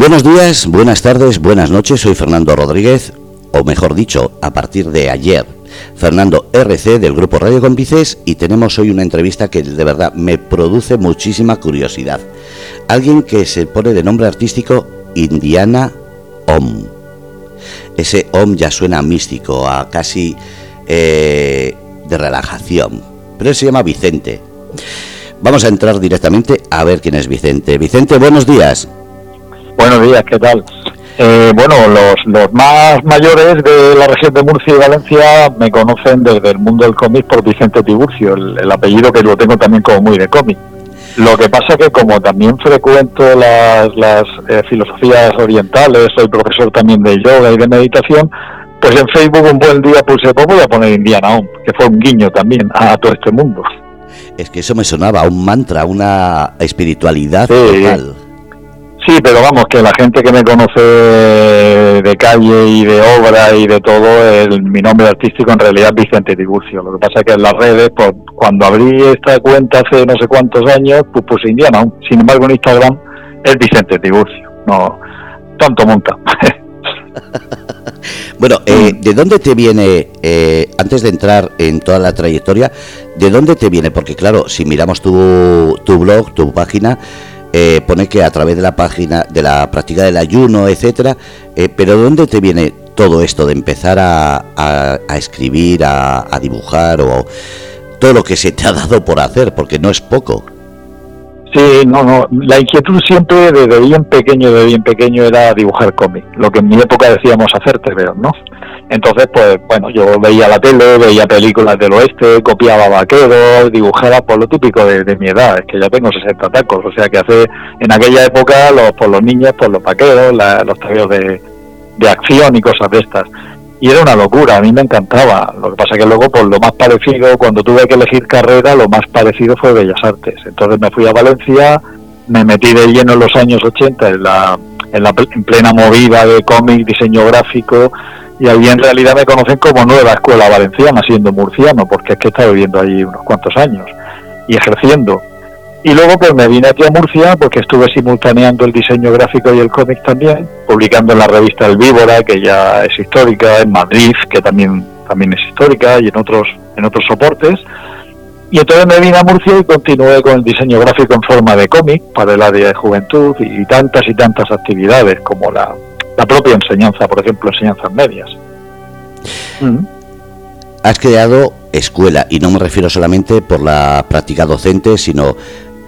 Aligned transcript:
Buenos 0.00 0.24
días, 0.24 0.64
buenas 0.64 1.02
tardes, 1.02 1.40
buenas 1.40 1.70
noches. 1.70 2.00
Soy 2.00 2.14
Fernando 2.14 2.56
Rodríguez, 2.56 3.12
o 3.52 3.64
mejor 3.64 3.94
dicho, 3.94 4.32
a 4.40 4.50
partir 4.50 4.90
de 4.90 5.10
ayer, 5.10 5.44
Fernando 5.94 6.48
RC 6.54 6.98
del 6.98 7.12
grupo 7.12 7.38
Radio 7.38 7.60
Cómplices 7.60 8.16
y 8.24 8.36
tenemos 8.36 8.78
hoy 8.78 8.88
una 8.88 9.02
entrevista 9.02 9.50
que 9.50 9.62
de 9.62 9.84
verdad 9.84 10.14
me 10.14 10.38
produce 10.38 10.96
muchísima 10.96 11.56
curiosidad. 11.56 12.18
Alguien 12.88 13.22
que 13.22 13.44
se 13.44 13.66
pone 13.66 13.92
de 13.92 14.02
nombre 14.02 14.26
artístico 14.26 14.86
Indiana 15.16 15.92
Om. 16.46 16.84
Ese 17.94 18.26
Om 18.32 18.56
ya 18.56 18.70
suena 18.70 19.02
místico, 19.02 19.68
a 19.68 19.90
casi 19.90 20.34
eh, 20.86 21.76
de 22.08 22.16
relajación, 22.16 23.02
pero 23.38 23.52
se 23.52 23.66
llama 23.66 23.82
Vicente. 23.82 24.40
Vamos 25.42 25.62
a 25.64 25.68
entrar 25.68 26.00
directamente 26.00 26.62
a 26.70 26.84
ver 26.84 27.02
quién 27.02 27.16
es 27.16 27.28
Vicente. 27.28 27.76
Vicente, 27.76 28.16
buenos 28.16 28.46
días. 28.46 28.88
Buenos 29.80 30.02
días, 30.02 30.22
¿qué 30.28 30.38
tal? 30.38 30.62
Eh, 31.16 31.52
bueno, 31.54 31.74
los, 31.88 32.14
los 32.26 32.52
más 32.52 33.02
mayores 33.02 33.64
de 33.64 33.94
la 33.96 34.08
región 34.08 34.34
de 34.34 34.42
Murcia 34.42 34.74
y 34.74 34.78
Valencia 34.78 35.54
me 35.58 35.70
conocen 35.70 36.22
desde 36.22 36.50
el 36.50 36.58
mundo 36.58 36.84
del 36.84 36.94
cómic 36.94 37.24
por 37.26 37.42
Vicente 37.42 37.82
Tiburcio, 37.82 38.34
el, 38.34 38.70
apellido 38.70 39.10
que 39.10 39.22
lo 39.22 39.38
tengo 39.38 39.56
también 39.56 39.82
como 39.82 40.02
muy 40.02 40.18
de 40.18 40.28
cómic. 40.28 40.58
Lo 41.16 41.34
que 41.38 41.48
pasa 41.48 41.78
que 41.78 41.88
como 41.90 42.20
también 42.20 42.58
frecuento 42.58 43.24
las, 43.34 43.88
las 43.96 44.24
eh, 44.50 44.62
filosofías 44.68 45.32
orientales, 45.38 46.08
soy 46.14 46.28
profesor 46.28 46.70
también 46.70 47.02
de 47.02 47.16
yoga 47.16 47.50
y 47.50 47.56
de 47.56 47.66
meditación, 47.66 48.30
pues 48.82 49.00
en 49.00 49.08
Facebook 49.08 49.50
un 49.50 49.58
buen 49.58 49.80
día 49.80 50.02
puse, 50.02 50.34
pues 50.34 50.46
voy 50.46 50.60
a 50.60 50.68
poner 50.68 50.92
Indiana 50.92 51.38
On, 51.38 51.48
que 51.64 51.72
fue 51.74 51.86
un 51.86 51.98
guiño 51.98 52.28
también 52.28 52.70
a 52.74 52.98
todo 52.98 53.14
este 53.14 53.32
mundo. 53.32 53.62
Es 54.36 54.50
que 54.50 54.60
eso 54.60 54.74
me 54.74 54.84
sonaba, 54.84 55.22
un 55.22 55.42
mantra, 55.42 55.86
una 55.86 56.52
espiritualidad 56.58 57.48
total. 57.48 58.14
Sí, 59.06 59.16
pero 59.22 59.40
vamos, 59.40 59.64
que 59.70 59.82
la 59.82 59.92
gente 59.98 60.22
que 60.22 60.30
me 60.30 60.42
conoce 60.42 60.80
de 60.80 62.16
calle 62.18 62.66
y 62.66 62.84
de 62.84 63.00
obra 63.00 63.54
y 63.56 63.66
de 63.66 63.80
todo, 63.80 64.06
el, 64.30 64.62
mi 64.62 64.80
nombre 64.80 65.08
artístico 65.08 65.52
en 65.52 65.58
realidad 65.58 65.90
es 65.96 66.04
Vicente 66.04 66.36
Tiburcio. 66.36 66.82
Lo 66.82 66.92
que 66.92 66.98
pasa 66.98 67.20
es 67.20 67.24
que 67.24 67.32
en 67.32 67.42
las 67.42 67.54
redes, 67.54 67.90
pues, 67.96 68.12
cuando 68.34 68.66
abrí 68.66 69.02
esta 69.02 69.38
cuenta 69.38 69.80
hace 69.80 70.04
no 70.04 70.14
sé 70.20 70.28
cuántos 70.28 70.70
años, 70.70 71.02
pues 71.12 71.24
puse 71.24 71.50
Indiana. 71.50 71.86
Sin 72.08 72.20
embargo, 72.20 72.44
en 72.44 72.50
Instagram 72.52 72.98
es 73.42 73.56
Vicente 73.56 73.98
Tiburcio. 73.98 74.50
No, 74.66 75.00
tanto 75.58 75.86
monta. 75.86 76.18
bueno, 78.38 78.56
eh, 78.66 78.92
¿de 79.00 79.14
dónde 79.14 79.38
te 79.38 79.54
viene, 79.54 80.08
eh, 80.22 80.70
antes 80.76 81.02
de 81.02 81.08
entrar 81.08 81.52
en 81.56 81.80
toda 81.80 81.98
la 81.98 82.14
trayectoria, 82.14 82.70
de 83.16 83.30
dónde 83.30 83.56
te 83.56 83.70
viene? 83.70 83.90
Porque 83.90 84.14
claro, 84.14 84.46
si 84.46 84.66
miramos 84.66 85.00
tu, 85.00 85.78
tu 85.84 85.98
blog, 85.98 86.34
tu 86.34 86.52
página, 86.52 86.98
eh, 87.52 87.80
pone 87.86 88.08
que 88.08 88.22
a 88.22 88.30
través 88.30 88.56
de 88.56 88.62
la 88.62 88.76
página 88.76 89.26
de 89.28 89.42
la 89.42 89.70
práctica 89.70 90.04
del 90.04 90.16
ayuno, 90.16 90.68
etcétera, 90.68 91.16
eh, 91.56 91.68
pero 91.68 91.96
¿dónde 91.96 92.26
te 92.26 92.40
viene 92.40 92.72
todo 92.94 93.22
esto 93.22 93.46
de 93.46 93.52
empezar 93.54 93.98
a, 93.98 95.00
escribir, 95.16 95.84
a, 95.84 96.38
dibujar 96.40 97.00
o 97.00 97.26
todo 97.98 98.12
lo 98.12 98.22
que 98.22 98.36
se 98.36 98.52
te 98.52 98.66
ha 98.66 98.72
dado 98.72 99.04
por 99.04 99.20
hacer? 99.20 99.54
Porque 99.54 99.78
no 99.78 99.90
es 99.90 100.00
poco. 100.00 100.44
Sí, 101.52 101.82
no, 101.84 102.04
no. 102.04 102.26
La 102.30 102.60
inquietud 102.60 103.00
siempre 103.04 103.50
desde 103.50 103.80
bien 103.80 104.04
pequeño, 104.04 104.52
de 104.52 104.66
bien 104.66 104.82
pequeño 104.84 105.24
era 105.24 105.52
dibujar 105.52 105.94
cómic, 105.94 106.24
lo 106.36 106.50
que 106.50 106.60
en 106.60 106.68
mi 106.68 106.76
época 106.76 107.10
decíamos 107.10 107.48
hacer 107.52 107.80
veo, 107.96 108.14
¿no? 108.14 108.30
Entonces, 108.88 109.28
pues 109.32 109.58
bueno, 109.66 109.90
yo 109.90 110.18
veía 110.20 110.48
la 110.48 110.58
tele, 110.58 110.98
veía 110.98 111.26
películas 111.26 111.76
del 111.78 111.92
oeste, 111.92 112.42
copiaba 112.42 112.88
vaqueros, 112.88 113.70
dibujaba 113.72 114.20
por 114.20 114.38
lo 114.38 114.46
típico 114.46 114.84
de, 114.84 115.16
mi 115.16 115.28
edad, 115.28 115.58
es 115.58 115.66
que 115.66 115.80
ya 115.80 115.88
tengo 115.88 116.10
60 116.12 116.48
tacos, 116.50 116.84
o 116.84 116.92
sea 116.92 117.08
que 117.08 117.18
hace 117.18 117.44
en 117.80 117.92
aquella 117.92 118.26
época 118.26 118.70
los, 118.70 118.92
por 118.92 119.08
los 119.08 119.22
niños, 119.22 119.52
por 119.54 119.70
los 119.70 119.82
vaqueros, 119.82 120.32
los 120.32 120.78
tareas 120.78 121.08
de, 121.08 121.40
de 121.98 122.08
acción 122.08 122.54
y 122.54 122.60
cosas 122.60 122.90
de 122.90 122.98
estas 122.98 123.24
y 123.80 123.90
era 123.90 124.02
una 124.02 124.14
locura, 124.14 124.56
a 124.56 124.60
mí 124.60 124.72
me 124.72 124.82
encantaba. 124.82 125.54
Lo 125.60 125.70
que 125.70 125.76
pasa 125.76 125.96
que 125.96 126.04
luego, 126.04 126.28
por 126.28 126.44
lo 126.44 126.58
más 126.58 126.72
parecido, 126.72 127.36
cuando 127.38 127.62
tuve 127.62 127.86
que 127.86 127.94
elegir 127.94 128.26
carrera, 128.26 128.74
lo 128.74 128.88
más 128.88 129.06
parecido 129.10 129.56
fue 129.56 129.72
Bellas 129.72 129.98
Artes. 130.02 130.34
Entonces 130.44 130.78
me 130.78 130.90
fui 130.90 131.06
a 131.06 131.12
Valencia, 131.12 131.80
me 132.28 132.44
metí 132.44 132.74
de 132.74 132.88
lleno 132.88 133.14
en 133.14 133.20
los 133.20 133.34
años 133.36 133.62
80 133.64 134.08
en 134.08 134.22
la, 134.22 134.58
en, 134.92 135.02
la, 135.02 135.14
en 135.34 135.44
plena 135.44 135.72
movida 135.72 136.26
de 136.26 136.42
cómic, 136.42 136.86
diseño 136.86 137.24
gráfico, 137.26 137.90
y 138.38 138.48
ahí 138.48 138.68
en 138.68 138.78
realidad 138.78 139.14
me 139.14 139.24
conocen 139.24 139.56
como 139.56 139.84
nueva 139.84 140.12
escuela 140.12 140.48
valenciana, 140.48 141.00
siendo 141.06 141.32
murciano, 141.32 141.86
porque 141.86 142.12
es 142.12 142.18
que 142.18 142.28
he 142.28 142.30
estado 142.30 142.52
viviendo 142.52 142.80
allí 142.80 143.02
unos 143.02 143.22
cuantos 143.22 143.56
años 143.56 143.86
y 144.46 144.56
ejerciendo. 144.56 145.22
Y 145.82 145.94
luego 145.94 146.18
pues 146.18 146.34
me 146.34 146.46
vine 146.46 146.68
aquí 146.68 146.82
a 146.84 146.90
Murcia 146.90 147.36
porque 147.36 147.60
estuve 147.60 147.86
simultaneando 147.92 148.66
el 148.66 148.72
diseño 148.72 149.12
gráfico 149.12 149.54
y 149.54 149.60
el 149.60 149.70
cómic 149.70 150.02
también, 150.02 150.46
publicando 150.66 151.14
en 151.14 151.20
la 151.20 151.26
revista 151.26 151.66
El 151.66 151.78
Víbora, 151.78 152.22
que 152.22 152.40
ya 152.40 152.84
es 152.84 152.98
histórica, 152.98 153.60
en 153.60 153.72
Madrid, 153.72 154.12
que 154.28 154.42
también, 154.42 154.84
también 155.08 155.32
es 155.32 155.40
histórica, 155.48 155.98
y 156.00 156.08
en 156.08 156.18
otros, 156.18 156.46
en 156.76 156.84
otros 156.84 157.04
soportes. 157.08 157.58
Y 158.50 158.58
entonces 158.58 158.86
me 158.86 159.00
vine 159.00 159.16
a 159.16 159.22
Murcia 159.22 159.58
y 159.58 159.64
continué 159.64 160.20
con 160.20 160.34
el 160.34 160.44
diseño 160.44 160.80
gráfico 160.80 161.14
en 161.14 161.22
forma 161.22 161.56
de 161.56 161.68
cómic 161.68 162.02
para 162.14 162.34
el 162.34 162.42
área 162.42 162.68
de 162.68 162.74
juventud 162.74 163.34
y 163.38 163.64
tantas 163.64 164.02
y 164.06 164.14
tantas 164.14 164.50
actividades 164.50 165.20
como 165.20 165.50
la, 165.50 165.74
la 166.18 166.26
propia 166.26 166.54
enseñanza, 166.54 167.08
por 167.08 167.20
ejemplo, 167.20 167.50
enseñanzas 167.50 167.90
medias. 167.92 168.28
Mm. 169.60 169.78
Has 170.82 170.98
creado 170.98 171.54
escuela 171.72 172.26
y 172.28 172.40
no 172.40 172.50
me 172.50 172.58
refiero 172.58 172.90
solamente 172.90 173.40
por 173.42 173.60
la 173.60 174.04
práctica 174.08 174.46
docente, 174.46 174.98
sino 174.98 175.36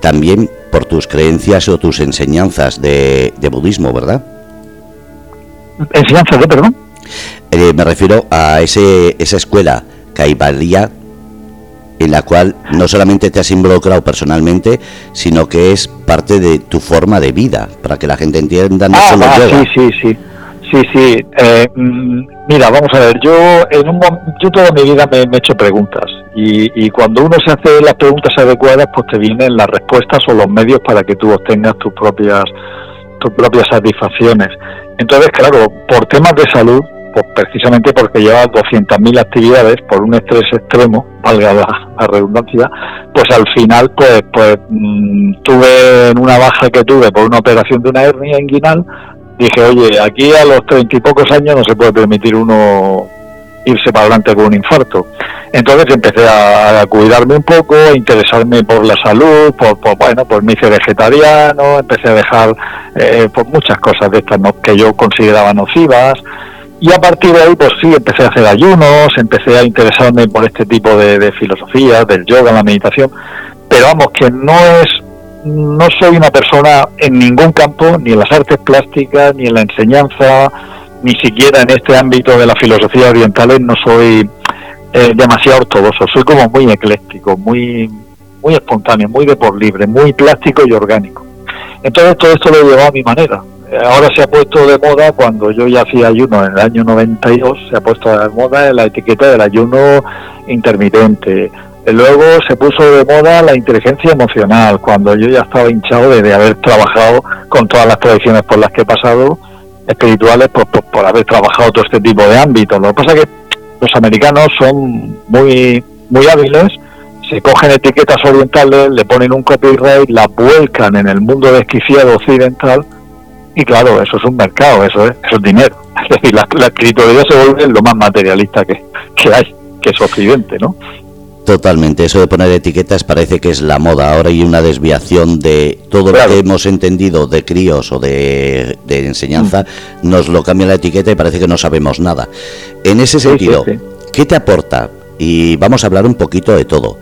también 0.02 0.50
por 0.70 0.84
tus 0.84 1.06
creencias 1.06 1.68
o 1.68 1.78
tus 1.78 2.00
enseñanzas 2.00 2.82
de, 2.82 3.32
budismo, 3.50 3.92
¿verdad? 3.92 4.22
¿Enseñanzas 5.94 6.40
de, 6.40 6.46
perdón? 6.46 6.76
Eh, 7.50 7.72
me 7.72 7.84
refiero 7.84 8.26
a 8.30 8.60
ese, 8.60 9.16
esa 9.18 9.36
escuela 9.36 9.84
Kaivalya 10.12 10.90
en 11.98 12.10
la 12.10 12.22
cual 12.22 12.56
no 12.72 12.88
solamente 12.88 13.30
te 13.30 13.38
has 13.38 13.50
involucrado 13.52 14.02
personalmente, 14.02 14.80
sino 15.12 15.48
que 15.48 15.70
es 15.70 15.86
parte 15.86 16.40
de 16.40 16.58
tu 16.58 16.80
forma 16.80 17.20
de 17.20 17.30
vida, 17.30 17.68
para 17.80 17.96
que 17.96 18.08
la 18.08 18.16
gente 18.16 18.38
entienda 18.38 18.88
no 18.88 18.98
ah, 18.98 19.08
solo 19.08 19.24
ah, 19.24 19.38
Sí, 19.48 19.68
sí, 19.74 19.90
sí. 20.02 20.18
Sí, 20.72 20.80
sí. 20.94 21.18
Eh, 21.38 21.66
mm, 21.76 22.26
mira, 22.48 22.70
vamos 22.70 22.88
a 22.94 23.00
ver, 23.00 23.20
yo 23.22 23.32
en 23.70 23.88
un 23.88 24.00
yo 24.42 24.50
toda 24.50 24.72
mi 24.72 24.82
vida 24.90 25.06
me, 25.10 25.18
he 25.18 25.36
hecho 25.36 25.54
preguntas 25.54 26.06
y, 26.34 26.86
y, 26.86 26.88
cuando 26.88 27.26
uno 27.26 27.36
se 27.44 27.52
hace 27.52 27.82
las 27.82 27.94
preguntas 27.94 28.32
adecuadas, 28.38 28.86
pues 28.94 29.06
te 29.12 29.18
vienen 29.18 29.54
las 29.54 29.66
respuestas 29.66 30.20
o 30.28 30.32
los 30.32 30.48
medios 30.48 30.80
para 30.80 31.02
que 31.02 31.14
tú 31.14 31.30
obtengas 31.30 31.76
tus 31.76 31.92
propias 31.92 32.44
tus 33.20 33.32
propias 33.34 33.66
satisfacciones. 33.70 34.48
Entonces, 34.98 35.28
claro, 35.30 35.66
por 35.86 36.06
temas 36.06 36.32
de 36.34 36.50
salud, 36.50 36.80
pues 37.12 37.26
precisamente 37.34 37.92
porque 37.92 38.20
llevas 38.20 38.46
200.000 38.46 39.20
actividades 39.20 39.76
por 39.88 40.02
un 40.02 40.14
estrés 40.14 40.44
extremo, 40.52 41.06
valga 41.22 41.52
la, 41.52 42.06
redundancia, 42.10 42.68
pues 43.14 43.26
al 43.30 43.44
final 43.54 43.90
pues 43.96 44.22
pues 44.32 44.56
mm, 44.68 45.34
tuve 45.42 46.10
en 46.10 46.18
una 46.18 46.38
baja 46.38 46.68
que 46.70 46.82
tuve 46.82 47.12
por 47.12 47.24
una 47.24 47.38
operación 47.38 47.80
de 47.82 47.90
una 47.90 48.02
hernia 48.02 48.40
inguinal, 48.40 48.84
dije, 49.38 49.62
oye, 49.62 50.00
aquí 50.00 50.32
a 50.32 50.44
los 50.44 50.64
treinta 50.66 50.96
y 50.96 51.00
pocos 51.00 51.30
años 51.30 51.56
no 51.56 51.64
se 51.64 51.76
puede 51.76 51.92
permitir 51.92 52.34
uno 52.34 53.08
irse 53.64 53.92
para 53.92 54.06
adelante 54.06 54.34
con 54.34 54.46
un 54.46 54.54
infarto. 54.54 55.06
Entonces 55.52 55.94
empecé 55.94 56.26
a, 56.26 56.84
cuidarme 56.88 57.36
un 57.36 57.42
poco, 57.42 57.74
a 57.74 57.96
interesarme 57.96 58.64
por 58.64 58.84
la 58.84 58.96
salud, 59.02 59.54
por, 59.54 59.96
bueno, 59.96 60.24
pues 60.24 60.42
me 60.42 60.54
hice 60.54 60.70
vegetariano, 60.70 61.78
empecé 61.78 62.08
a 62.08 62.14
dejar 62.14 62.56
eh, 62.96 63.28
por 63.32 63.46
muchas 63.46 63.78
cosas 63.78 64.10
de 64.10 64.18
estas 64.18 64.40
que 64.62 64.76
yo 64.76 64.94
consideraba 64.94 65.52
nocivas. 65.52 66.14
Y 66.80 66.90
a 66.92 66.98
partir 66.98 67.32
de 67.32 67.42
ahí, 67.42 67.54
pues 67.54 67.70
sí, 67.80 67.92
empecé 67.94 68.24
a 68.24 68.28
hacer 68.28 68.44
ayunos, 68.44 69.08
empecé 69.16 69.56
a 69.56 69.62
interesarme 69.62 70.26
por 70.26 70.44
este 70.44 70.66
tipo 70.66 70.96
de, 70.96 71.18
de 71.18 71.30
filosofías, 71.32 72.06
del 72.06 72.24
yoga, 72.24 72.50
la 72.50 72.64
meditación. 72.64 73.10
Pero 73.68 73.86
vamos, 73.86 74.08
que 74.12 74.30
no 74.30 74.52
es 74.82 75.01
no 75.44 75.88
soy 75.98 76.16
una 76.16 76.30
persona 76.30 76.88
en 76.98 77.18
ningún 77.18 77.52
campo, 77.52 77.98
ni 77.98 78.12
en 78.12 78.18
las 78.18 78.30
artes 78.30 78.58
plásticas, 78.58 79.34
ni 79.34 79.46
en 79.46 79.54
la 79.54 79.62
enseñanza, 79.62 80.50
ni 81.02 81.12
siquiera 81.12 81.62
en 81.62 81.70
este 81.70 81.96
ámbito 81.96 82.38
de 82.38 82.46
la 82.46 82.54
filosofía 82.54 83.10
oriental, 83.10 83.64
no 83.64 83.74
soy 83.84 84.28
eh, 84.92 85.12
demasiado 85.14 85.58
ortodoxo, 85.58 86.06
soy 86.12 86.22
como 86.22 86.48
muy 86.48 86.70
ecléctico, 86.70 87.36
muy, 87.36 87.90
muy 88.42 88.54
espontáneo, 88.54 89.08
muy 89.08 89.26
de 89.26 89.36
por 89.36 89.60
libre, 89.60 89.86
muy 89.86 90.12
plástico 90.12 90.62
y 90.66 90.72
orgánico. 90.72 91.24
Entonces 91.82 92.16
todo 92.16 92.32
esto 92.32 92.50
lo 92.50 92.58
he 92.58 92.70
llevado 92.70 92.88
a 92.88 92.92
mi 92.92 93.02
manera. 93.02 93.42
Ahora 93.84 94.08
se 94.14 94.22
ha 94.22 94.26
puesto 94.26 94.66
de 94.66 94.78
moda, 94.78 95.12
cuando 95.12 95.50
yo 95.50 95.66
ya 95.66 95.80
hacía 95.82 96.08
ayuno 96.08 96.44
en 96.44 96.52
el 96.52 96.58
año 96.58 96.84
92, 96.84 97.58
se 97.70 97.76
ha 97.76 97.80
puesto 97.80 98.16
de 98.16 98.28
moda 98.28 98.72
la 98.72 98.84
etiqueta 98.84 99.30
del 99.30 99.40
ayuno 99.40 100.04
intermitente, 100.46 101.50
Luego 101.86 102.22
se 102.48 102.56
puso 102.56 102.82
de 102.82 103.04
moda 103.04 103.42
la 103.42 103.56
inteligencia 103.56 104.12
emocional, 104.12 104.80
cuando 104.80 105.16
yo 105.16 105.28
ya 105.28 105.40
estaba 105.40 105.68
hinchado 105.68 106.10
de, 106.10 106.32
haber 106.32 106.54
trabajado 106.56 107.24
con 107.48 107.66
todas 107.66 107.86
las 107.86 107.98
tradiciones 107.98 108.42
por 108.42 108.58
las 108.58 108.70
que 108.70 108.82
he 108.82 108.84
pasado, 108.84 109.36
espirituales, 109.88 110.48
pues, 110.52 110.66
por 110.92 111.04
haber 111.04 111.24
trabajado 111.24 111.72
todo 111.72 111.84
este 111.84 112.00
tipo 112.00 112.22
de 112.22 112.38
ámbitos. 112.38 112.80
Lo 112.80 112.88
que 112.88 112.94
pasa 112.94 113.14
es 113.14 113.24
que 113.24 113.30
los 113.80 113.90
americanos 113.96 114.46
son 114.58 115.18
muy, 115.26 115.82
muy 116.08 116.28
hábiles, 116.28 116.68
se 117.28 117.40
cogen 117.40 117.72
etiquetas 117.72 118.24
orientales, 118.24 118.90
le 118.90 119.04
ponen 119.04 119.32
un 119.32 119.42
copyright, 119.42 120.08
la 120.08 120.28
vuelcan 120.28 120.94
en 120.94 121.08
el 121.08 121.20
mundo 121.20 121.50
desquiciado 121.50 122.14
occidental 122.14 122.84
Y 123.54 123.64
claro, 123.64 124.00
eso 124.00 124.18
es 124.18 124.24
un 124.24 124.36
mercado, 124.36 124.84
eso 124.84 125.06
es, 125.06 125.16
eso 125.24 125.36
es 125.36 125.42
dinero. 125.42 125.76
Es 126.02 126.20
decir, 126.20 126.34
la, 126.34 126.46
la 126.58 126.66
espiritualidad 126.66 127.22
se 127.28 127.44
vuelve 127.44 127.68
lo 127.68 127.82
más 127.82 127.94
materialista 127.94 128.64
que, 128.64 128.82
que 129.14 129.34
hay, 129.34 129.54
que 129.80 129.90
es 129.90 130.00
Occidente, 130.00 130.56
¿no? 130.58 130.74
Totalmente, 131.44 132.04
eso 132.04 132.20
de 132.20 132.28
poner 132.28 132.52
etiquetas 132.52 133.02
parece 133.02 133.40
que 133.40 133.50
es 133.50 133.60
la 133.60 133.80
moda. 133.80 134.14
Ahora 134.14 134.28
hay 134.28 134.42
una 134.42 134.62
desviación 134.62 135.40
de 135.40 135.78
todo 135.90 136.12
lo 136.12 136.18
que 136.28 136.38
hemos 136.38 136.66
entendido 136.66 137.26
de 137.26 137.44
críos 137.44 137.90
o 137.90 137.98
de, 137.98 138.78
enseñanza, 138.88 139.64
mm. 140.02 140.08
nos 140.08 140.28
lo 140.28 140.44
cambia 140.44 140.68
la 140.68 140.74
etiqueta 140.74 141.10
y 141.10 141.16
parece 141.16 141.40
que 141.40 141.48
no 141.48 141.58
sabemos 141.58 141.98
nada. 141.98 142.28
En 142.84 143.00
ese 143.00 143.18
sentido, 143.18 143.64
¿qué 144.12 144.24
te 144.24 144.36
aporta? 144.36 144.90
Y 145.18 145.56
vamos 145.56 145.82
a 145.82 145.88
hablar 145.88 146.06
un 146.06 146.14
poquito 146.14 146.54
de 146.54 146.64
todo, 146.64 146.98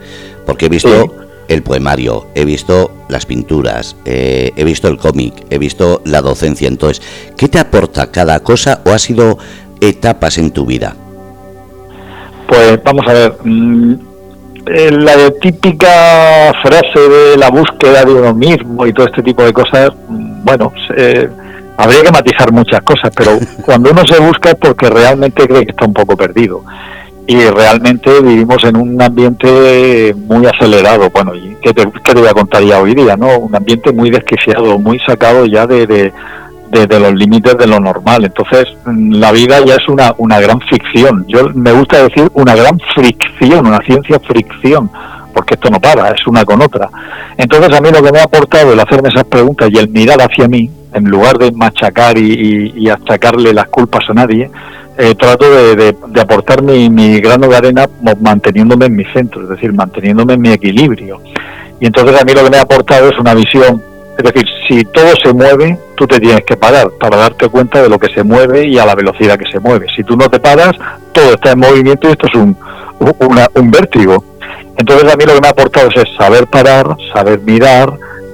porque 0.46 0.66
he 0.66 0.68
visto 0.70 1.14
el 1.48 1.62
poemario, 1.62 2.28
he 2.34 2.46
visto 2.46 2.92
las 3.08 3.26
pinturas, 3.26 3.96
eh, 4.06 4.52
he 4.56 4.64
visto 4.64 4.88
el 4.88 4.96
cómic, 4.96 5.34
he 5.50 5.58
visto 5.58 6.00
la 6.06 6.22
docencia. 6.22 6.66
Entonces, 6.66 7.02
¿qué 7.36 7.48
te 7.48 7.58
aporta 7.58 8.10
cada 8.10 8.40
cosa 8.40 8.80
o 8.86 8.90
ha 8.90 8.98
sido 8.98 9.36
etapas 9.80 10.38
en 10.38 10.50
tu 10.50 10.64
vida? 10.64 10.96
Pues 12.48 12.82
vamos 12.82 13.04
a 13.06 13.12
ver, 13.12 13.36
mm, 13.44 14.09
eh, 14.72 14.90
la 14.90 15.30
típica 15.40 16.52
frase 16.62 17.00
de 17.08 17.36
la 17.36 17.50
búsqueda 17.50 18.04
de 18.04 18.14
uno 18.14 18.34
mismo 18.34 18.86
y 18.86 18.92
todo 18.92 19.06
este 19.06 19.22
tipo 19.22 19.42
de 19.42 19.52
cosas, 19.52 19.90
mm, 20.08 20.44
bueno, 20.44 20.72
habría 21.76 22.02
que 22.02 22.12
matizar 22.12 22.52
muchas 22.52 22.80
cosas, 22.82 23.10
pero 23.16 23.32
cuando 23.64 23.90
uno 23.90 24.02
se 24.06 24.20
busca 24.20 24.50
es 24.50 24.56
porque 24.56 24.88
realmente 24.88 25.46
cree 25.46 25.64
que 25.64 25.70
está 25.72 25.86
un 25.86 25.94
poco 25.94 26.16
perdido. 26.16 26.62
Y 27.26 27.36
realmente 27.44 28.20
vivimos 28.20 28.64
en 28.64 28.76
un 28.76 29.00
ambiente 29.00 30.14
muy 30.16 30.46
acelerado, 30.46 31.10
bueno, 31.10 31.32
¿qué 31.62 31.72
te, 31.72 31.84
qué 32.04 32.12
te 32.12 32.20
voy 32.20 32.28
a 32.28 32.32
contar 32.32 32.62
ya 32.62 32.80
hoy 32.80 32.94
día? 32.94 33.16
no 33.16 33.38
Un 33.38 33.54
ambiente 33.54 33.92
muy 33.92 34.10
desquiciado, 34.10 34.78
muy 34.78 34.98
sacado 35.00 35.46
ya 35.46 35.66
de 35.66 35.86
de, 35.86 36.12
los 36.70 37.14
límites 37.14 37.56
de 37.58 37.66
lo 37.66 37.80
normal. 37.80 38.24
Entonces, 38.24 38.66
la 38.86 39.32
vida 39.32 39.64
ya 39.64 39.74
es 39.74 39.88
una, 39.88 40.14
una 40.18 40.40
gran 40.40 40.60
ficción. 40.60 41.24
Yo 41.28 41.48
me 41.54 41.72
gusta 41.72 42.04
decir 42.04 42.30
una 42.34 42.54
gran 42.54 42.78
fricción, 42.94 43.66
una 43.66 43.78
ciencia 43.78 44.18
fricción, 44.20 44.90
porque 45.34 45.54
esto 45.54 45.70
no 45.70 45.80
para, 45.80 46.10
es 46.10 46.26
una 46.26 46.44
con 46.44 46.62
otra. 46.62 46.88
Entonces, 47.36 47.76
a 47.76 47.80
mí 47.80 47.90
lo 47.90 48.02
que 48.02 48.12
me 48.12 48.20
ha 48.20 48.24
aportado 48.24 48.72
el 48.72 48.80
hacerme 48.80 49.08
esas 49.08 49.24
preguntas 49.24 49.68
y 49.72 49.78
el 49.78 49.88
mirar 49.88 50.20
hacia 50.20 50.48
mí, 50.48 50.70
en 50.92 51.04
lugar 51.04 51.38
de 51.38 51.52
machacar 51.52 52.18
y, 52.18 52.72
y, 52.76 52.88
achacarle 52.88 53.52
las 53.52 53.66
culpas 53.66 54.08
a 54.08 54.14
nadie, 54.14 54.50
eh, 54.98 55.14
trato 55.14 55.48
de, 55.48 55.76
de, 55.76 56.20
aportar 56.20 56.62
mi, 56.62 56.90
mi 56.90 57.20
grano 57.20 57.46
de 57.46 57.56
arena 57.56 57.88
manteniéndome 58.20 58.86
en 58.86 58.96
mi 58.96 59.04
centro, 59.04 59.42
es 59.42 59.48
decir, 59.48 59.72
manteniéndome 59.72 60.34
en 60.34 60.40
mi 60.40 60.50
equilibrio. 60.50 61.20
Y 61.78 61.86
entonces 61.86 62.20
a 62.20 62.24
mí 62.24 62.32
lo 62.34 62.44
que 62.44 62.50
me 62.50 62.58
ha 62.58 62.62
aportado 62.62 63.08
es 63.08 63.18
una 63.18 63.34
visión 63.34 63.80
es 64.20 64.32
decir, 64.32 64.48
si 64.68 64.84
todo 64.84 65.12
se 65.22 65.32
mueve, 65.32 65.78
tú 65.96 66.06
te 66.06 66.20
tienes 66.20 66.44
que 66.44 66.56
parar 66.56 66.90
para 66.98 67.16
darte 67.16 67.48
cuenta 67.48 67.82
de 67.82 67.88
lo 67.88 67.98
que 67.98 68.12
se 68.12 68.22
mueve 68.22 68.66
y 68.66 68.78
a 68.78 68.86
la 68.86 68.94
velocidad 68.94 69.38
que 69.38 69.50
se 69.50 69.60
mueve. 69.60 69.86
Si 69.94 70.04
tú 70.04 70.16
no 70.16 70.28
te 70.28 70.38
paras, 70.38 70.72
todo 71.12 71.34
está 71.34 71.52
en 71.52 71.60
movimiento 71.60 72.08
y 72.08 72.12
esto 72.12 72.26
es 72.26 72.34
un, 72.34 72.56
un 73.54 73.70
vértigo. 73.70 74.24
Entonces 74.76 75.12
a 75.12 75.16
mí 75.16 75.24
lo 75.24 75.34
que 75.34 75.40
me 75.40 75.48
ha 75.48 75.50
aportado 75.50 75.88
es 75.88 76.16
saber 76.16 76.46
parar, 76.46 76.96
saber 77.12 77.40
mirar, 77.40 77.92